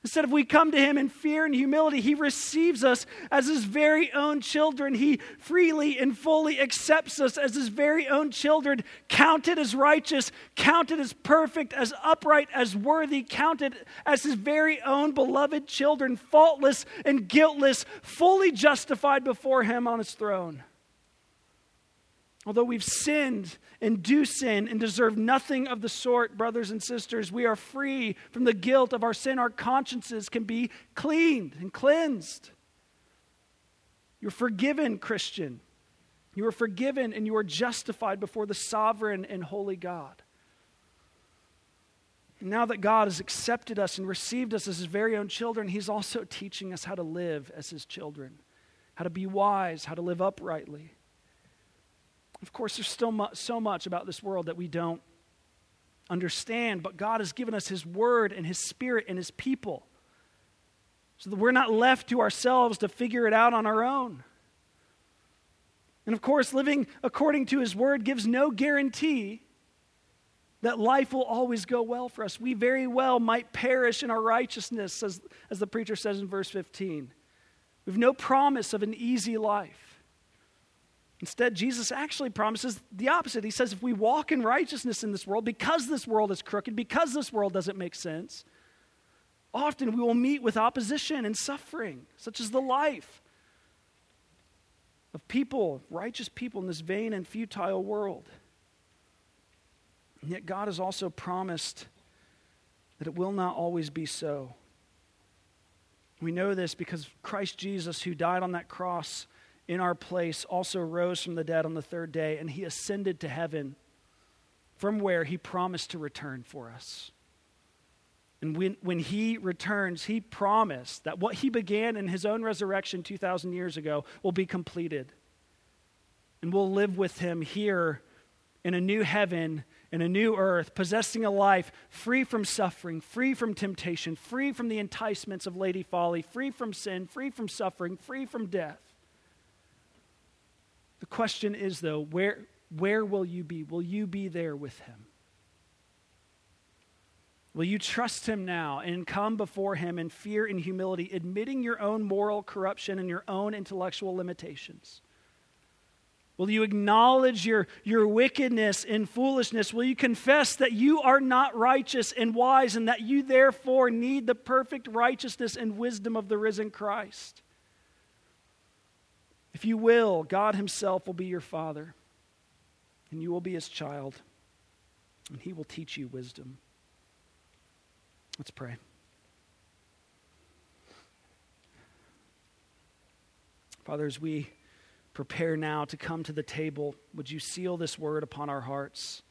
Instead, 0.04 0.24
if 0.24 0.30
we 0.30 0.44
come 0.44 0.70
to 0.70 0.78
him 0.78 0.96
in 0.96 1.08
fear 1.08 1.44
and 1.44 1.54
humility, 1.54 2.00
he 2.00 2.14
receives 2.14 2.84
us 2.84 3.04
as 3.32 3.48
his 3.48 3.64
very 3.64 4.12
own 4.12 4.40
children. 4.40 4.94
He 4.94 5.18
freely 5.38 5.98
and 5.98 6.16
fully 6.16 6.60
accepts 6.60 7.20
us 7.20 7.36
as 7.36 7.56
his 7.56 7.66
very 7.66 8.06
own 8.06 8.30
children, 8.30 8.84
counted 9.08 9.58
as 9.58 9.74
righteous, 9.74 10.30
counted 10.54 11.00
as 11.00 11.12
perfect, 11.12 11.72
as 11.72 11.92
upright, 12.04 12.48
as 12.54 12.76
worthy, 12.76 13.24
counted 13.24 13.74
as 14.06 14.22
his 14.22 14.34
very 14.34 14.80
own 14.82 15.12
beloved 15.12 15.66
children, 15.66 16.16
faultless 16.16 16.86
and 17.04 17.28
guiltless, 17.28 17.84
fully 18.00 18.52
justified 18.52 19.24
before 19.24 19.64
him 19.64 19.88
on 19.88 19.98
his 19.98 20.12
throne. 20.12 20.62
Although 22.46 22.64
we've 22.64 22.84
sinned 22.84 23.58
and 23.80 24.02
do 24.02 24.24
sin 24.24 24.68
and 24.68 24.80
deserve 24.80 25.16
nothing 25.16 25.68
of 25.68 25.80
the 25.80 25.88
sort, 25.88 26.36
brothers 26.36 26.70
and 26.70 26.82
sisters, 26.82 27.30
we 27.30 27.46
are 27.46 27.56
free 27.56 28.16
from 28.30 28.44
the 28.44 28.52
guilt 28.52 28.92
of 28.92 29.04
our 29.04 29.14
sin. 29.14 29.38
Our 29.38 29.50
consciences 29.50 30.28
can 30.28 30.44
be 30.44 30.70
cleaned 30.94 31.54
and 31.60 31.72
cleansed. 31.72 32.50
You're 34.20 34.30
forgiven, 34.32 34.98
Christian. 34.98 35.60
You 36.34 36.46
are 36.46 36.52
forgiven 36.52 37.12
and 37.12 37.26
you 37.26 37.36
are 37.36 37.44
justified 37.44 38.20
before 38.20 38.46
the 38.46 38.54
sovereign 38.54 39.24
and 39.24 39.44
holy 39.44 39.76
God. 39.76 40.22
And 42.40 42.50
now 42.50 42.66
that 42.66 42.80
God 42.80 43.08
has 43.08 43.20
accepted 43.20 43.78
us 43.78 43.98
and 43.98 44.06
received 44.06 44.54
us 44.54 44.68
as 44.68 44.78
his 44.78 44.86
very 44.86 45.16
own 45.16 45.28
children, 45.28 45.68
he's 45.68 45.88
also 45.88 46.24
teaching 46.24 46.72
us 46.72 46.84
how 46.84 46.94
to 46.94 47.02
live 47.02 47.50
as 47.56 47.70
his 47.70 47.84
children, 47.84 48.38
how 48.94 49.04
to 49.04 49.10
be 49.10 49.26
wise, 49.26 49.84
how 49.84 49.94
to 49.94 50.02
live 50.02 50.22
uprightly. 50.22 50.92
Of 52.42 52.52
course, 52.52 52.76
there's 52.76 52.88
still 52.88 53.12
mu- 53.12 53.26
so 53.32 53.60
much 53.60 53.86
about 53.86 54.06
this 54.06 54.22
world 54.22 54.46
that 54.46 54.56
we 54.56 54.68
don't 54.68 55.00
understand, 56.10 56.82
but 56.82 56.96
God 56.96 57.20
has 57.20 57.32
given 57.32 57.54
us 57.54 57.68
His 57.68 57.84
Word 57.84 58.32
and 58.32 58.46
His 58.46 58.58
Spirit 58.58 59.06
and 59.08 59.18
His 59.18 59.30
people 59.30 59.86
so 61.18 61.30
that 61.30 61.36
we're 61.36 61.50
not 61.50 61.70
left 61.70 62.08
to 62.10 62.20
ourselves 62.20 62.78
to 62.78 62.88
figure 62.88 63.26
it 63.26 63.32
out 63.32 63.52
on 63.52 63.66
our 63.66 63.82
own. 63.82 64.22
And 66.06 66.14
of 66.14 66.22
course, 66.22 66.54
living 66.54 66.86
according 67.02 67.46
to 67.46 67.60
His 67.60 67.74
Word 67.74 68.04
gives 68.04 68.26
no 68.26 68.50
guarantee 68.50 69.42
that 70.62 70.78
life 70.78 71.12
will 71.12 71.24
always 71.24 71.66
go 71.66 71.82
well 71.82 72.08
for 72.08 72.24
us. 72.24 72.40
We 72.40 72.54
very 72.54 72.86
well 72.86 73.20
might 73.20 73.52
perish 73.52 74.02
in 74.02 74.10
our 74.10 74.20
righteousness, 74.20 75.02
as, 75.02 75.20
as 75.50 75.58
the 75.58 75.66
preacher 75.66 75.94
says 75.96 76.18
in 76.18 76.26
verse 76.26 76.50
15. 76.50 77.12
We 77.86 77.92
have 77.92 77.98
no 77.98 78.12
promise 78.12 78.72
of 78.72 78.82
an 78.82 78.94
easy 78.94 79.38
life. 79.38 79.87
Instead, 81.20 81.54
Jesus 81.54 81.90
actually 81.90 82.30
promises 82.30 82.80
the 82.92 83.08
opposite. 83.08 83.42
He 83.42 83.50
says, 83.50 83.72
if 83.72 83.82
we 83.82 83.92
walk 83.92 84.30
in 84.30 84.42
righteousness 84.42 85.02
in 85.02 85.10
this 85.10 85.26
world, 85.26 85.44
because 85.44 85.88
this 85.88 86.06
world 86.06 86.30
is 86.30 86.42
crooked, 86.42 86.76
because 86.76 87.12
this 87.12 87.32
world 87.32 87.52
doesn't 87.52 87.76
make 87.76 87.96
sense, 87.96 88.44
often 89.52 89.96
we 89.96 90.00
will 90.00 90.14
meet 90.14 90.42
with 90.42 90.56
opposition 90.56 91.24
and 91.24 91.36
suffering, 91.36 92.06
such 92.16 92.38
as 92.38 92.50
the 92.50 92.60
life 92.60 93.20
of 95.12 95.26
people, 95.26 95.82
righteous 95.90 96.28
people 96.28 96.60
in 96.60 96.68
this 96.68 96.80
vain 96.80 97.12
and 97.12 97.26
futile 97.26 97.82
world. 97.82 98.28
And 100.22 100.30
yet, 100.30 100.46
God 100.46 100.68
has 100.68 100.78
also 100.78 101.10
promised 101.10 101.86
that 102.98 103.08
it 103.08 103.16
will 103.16 103.32
not 103.32 103.56
always 103.56 103.90
be 103.90 104.06
so. 104.06 104.54
We 106.20 106.30
know 106.30 106.54
this 106.54 106.74
because 106.74 107.08
Christ 107.22 107.58
Jesus, 107.58 108.02
who 108.02 108.14
died 108.14 108.42
on 108.42 108.52
that 108.52 108.68
cross 108.68 109.26
in 109.68 109.80
our 109.80 109.94
place, 109.94 110.44
also 110.46 110.80
rose 110.80 111.22
from 111.22 111.34
the 111.34 111.44
dead 111.44 111.64
on 111.64 111.74
the 111.74 111.82
third 111.82 112.10
day, 112.10 112.38
and 112.38 112.50
he 112.50 112.64
ascended 112.64 113.20
to 113.20 113.28
heaven 113.28 113.76
from 114.76 114.98
where 114.98 115.24
he 115.24 115.36
promised 115.36 115.90
to 115.90 115.98
return 115.98 116.42
for 116.42 116.70
us. 116.70 117.12
And 118.40 118.56
when, 118.56 118.76
when 118.80 118.98
he 118.98 119.36
returns, 119.36 120.04
he 120.04 120.20
promised 120.20 121.04
that 121.04 121.18
what 121.18 121.36
he 121.36 121.50
began 121.50 121.96
in 121.96 122.08
his 122.08 122.24
own 122.24 122.42
resurrection 122.42 123.02
2,000 123.02 123.52
years 123.52 123.76
ago 123.76 124.04
will 124.22 124.32
be 124.32 124.46
completed. 124.46 125.12
And 126.40 126.52
we'll 126.52 126.70
live 126.70 126.96
with 126.96 127.18
him 127.18 127.42
here 127.42 128.00
in 128.64 128.74
a 128.74 128.80
new 128.80 129.02
heaven 129.02 129.64
in 129.90 130.02
a 130.02 130.08
new 130.08 130.36
earth, 130.36 130.74
possessing 130.74 131.24
a 131.24 131.30
life 131.30 131.72
free 131.88 132.24
from 132.24 132.44
suffering, 132.44 133.00
free 133.00 133.34
from 133.34 133.54
temptation, 133.54 134.14
free 134.14 134.52
from 134.52 134.68
the 134.68 134.78
enticements 134.78 135.46
of 135.46 135.56
Lady 135.56 135.82
Folly, 135.82 136.22
free 136.22 136.50
from 136.50 136.72
sin, 136.72 137.06
free 137.06 137.30
from 137.30 137.48
suffering, 137.48 137.96
free 137.96 138.26
from 138.26 138.46
death. 138.46 138.87
The 141.00 141.06
question 141.06 141.54
is, 141.54 141.80
though, 141.80 142.00
where, 142.00 142.46
where 142.76 143.04
will 143.04 143.24
you 143.24 143.44
be? 143.44 143.62
Will 143.62 143.82
you 143.82 144.06
be 144.06 144.28
there 144.28 144.56
with 144.56 144.78
him? 144.80 145.06
Will 147.54 147.64
you 147.64 147.78
trust 147.78 148.28
him 148.28 148.44
now 148.44 148.80
and 148.80 149.06
come 149.06 149.36
before 149.36 149.74
him 149.74 149.98
in 149.98 150.10
fear 150.10 150.46
and 150.46 150.60
humility, 150.60 151.10
admitting 151.12 151.62
your 151.62 151.80
own 151.80 152.02
moral 152.02 152.42
corruption 152.42 152.98
and 152.98 153.08
your 153.08 153.24
own 153.26 153.54
intellectual 153.54 154.14
limitations? 154.14 155.00
Will 156.36 156.50
you 156.50 156.62
acknowledge 156.62 157.44
your, 157.44 157.66
your 157.82 158.06
wickedness 158.06 158.84
and 158.84 159.10
foolishness? 159.10 159.74
Will 159.74 159.82
you 159.82 159.96
confess 159.96 160.54
that 160.54 160.70
you 160.70 161.02
are 161.02 161.20
not 161.20 161.56
righteous 161.56 162.12
and 162.12 162.32
wise 162.32 162.76
and 162.76 162.86
that 162.86 163.00
you 163.00 163.24
therefore 163.24 163.90
need 163.90 164.28
the 164.28 164.36
perfect 164.36 164.86
righteousness 164.86 165.56
and 165.56 165.76
wisdom 165.76 166.16
of 166.16 166.28
the 166.28 166.38
risen 166.38 166.70
Christ? 166.70 167.42
If 169.58 169.64
you 169.64 169.76
will, 169.76 170.22
God 170.22 170.54
Himself 170.54 171.04
will 171.04 171.14
be 171.14 171.26
your 171.26 171.40
Father, 171.40 171.92
and 173.10 173.20
you 173.20 173.32
will 173.32 173.40
be 173.40 173.54
His 173.54 173.68
child, 173.68 174.14
and 175.32 175.40
He 175.40 175.52
will 175.52 175.64
teach 175.64 175.96
you 175.96 176.06
wisdom. 176.06 176.58
Let's 178.38 178.52
pray. 178.52 178.76
Father, 183.84 184.06
as 184.06 184.20
we 184.20 184.48
prepare 185.12 185.56
now 185.56 185.84
to 185.86 185.96
come 185.96 186.22
to 186.22 186.32
the 186.32 186.44
table, 186.44 186.94
would 187.12 187.28
you 187.28 187.40
seal 187.40 187.76
this 187.76 187.98
word 187.98 188.22
upon 188.22 188.48
our 188.48 188.60
hearts 188.60 189.22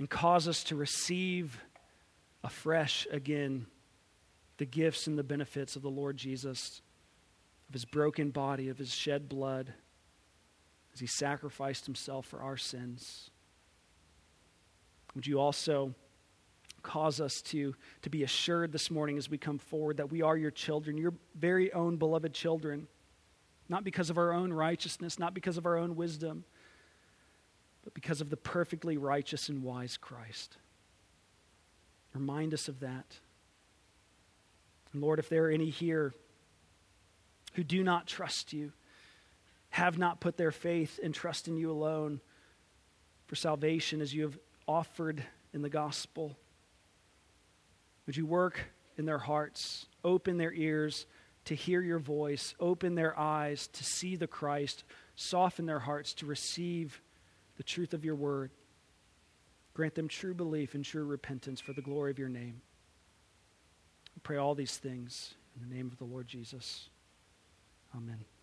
and 0.00 0.10
cause 0.10 0.48
us 0.48 0.64
to 0.64 0.74
receive 0.74 1.60
afresh 2.42 3.06
again 3.12 3.66
the 4.56 4.66
gifts 4.66 5.06
and 5.06 5.16
the 5.16 5.22
benefits 5.22 5.76
of 5.76 5.82
the 5.82 5.88
Lord 5.88 6.16
Jesus, 6.16 6.82
of 7.68 7.74
his 7.74 7.84
broken 7.84 8.30
body, 8.30 8.68
of 8.68 8.78
his 8.78 8.94
shed 8.94 9.28
blood, 9.28 9.72
as 10.94 11.00
he 11.00 11.06
sacrificed 11.06 11.86
himself 11.86 12.26
for 12.26 12.42
our 12.42 12.56
sins. 12.56 13.30
Would 15.14 15.26
you 15.26 15.38
also 15.38 15.94
cause 16.82 17.20
us 17.20 17.42
to, 17.42 17.74
to 18.02 18.10
be 18.10 18.22
assured 18.22 18.72
this 18.72 18.90
morning 18.90 19.18
as 19.18 19.28
we 19.28 19.36
come 19.36 19.58
forward 19.58 19.98
that 19.98 20.10
we 20.10 20.22
are 20.22 20.36
your 20.36 20.50
children, 20.50 20.96
your 20.96 21.14
very 21.34 21.72
own 21.72 21.96
beloved 21.96 22.32
children 22.32 22.88
not 23.68 23.84
because 23.84 24.10
of 24.10 24.18
our 24.18 24.32
own 24.32 24.52
righteousness, 24.52 25.18
not 25.18 25.34
because 25.34 25.58
of 25.58 25.66
our 25.66 25.76
own 25.76 25.94
wisdom, 25.94 26.44
but 27.84 27.94
because 27.94 28.20
of 28.20 28.30
the 28.30 28.36
perfectly 28.36 28.96
righteous 28.96 29.48
and 29.48 29.62
wise 29.62 29.96
Christ. 29.96 30.56
Remind 32.14 32.54
us 32.54 32.68
of 32.68 32.80
that. 32.80 33.18
And 34.92 35.02
Lord, 35.02 35.18
if 35.18 35.28
there 35.28 35.44
are 35.46 35.50
any 35.50 35.68
here 35.68 36.14
who 37.54 37.64
do 37.64 37.82
not 37.82 38.06
trust 38.06 38.52
you, 38.52 38.72
have 39.70 39.98
not 39.98 40.20
put 40.20 40.36
their 40.36 40.50
faith 40.50 40.98
and 41.02 41.14
trust 41.14 41.48
in 41.48 41.56
you 41.56 41.70
alone 41.70 42.20
for 43.26 43.36
salvation 43.36 44.00
as 44.00 44.14
you 44.14 44.22
have 44.22 44.38
offered 44.66 45.22
in 45.52 45.62
the 45.62 45.68
gospel, 45.68 46.36
would 48.06 48.16
you 48.16 48.26
work 48.26 48.70
in 48.96 49.04
their 49.04 49.18
hearts, 49.18 49.86
open 50.02 50.38
their 50.38 50.52
ears, 50.52 51.06
to 51.44 51.54
hear 51.54 51.80
your 51.80 51.98
voice, 51.98 52.54
open 52.60 52.94
their 52.94 53.18
eyes 53.18 53.68
to 53.68 53.84
see 53.84 54.16
the 54.16 54.26
Christ, 54.26 54.84
soften 55.16 55.66
their 55.66 55.78
hearts 55.78 56.12
to 56.14 56.26
receive 56.26 57.00
the 57.56 57.62
truth 57.62 57.94
of 57.94 58.04
your 58.04 58.14
word. 58.14 58.50
Grant 59.72 59.94
them 59.94 60.08
true 60.08 60.34
belief 60.34 60.74
and 60.74 60.84
true 60.84 61.04
repentance 61.04 61.60
for 61.60 61.72
the 61.72 61.80
glory 61.80 62.10
of 62.10 62.18
your 62.18 62.28
name. 62.28 62.60
I 64.14 64.20
pray 64.22 64.36
all 64.36 64.54
these 64.54 64.76
things 64.76 65.34
in 65.54 65.66
the 65.66 65.74
name 65.74 65.86
of 65.86 65.98
the 65.98 66.04
Lord 66.04 66.28
Jesus. 66.28 66.90
Amen. 67.94 68.37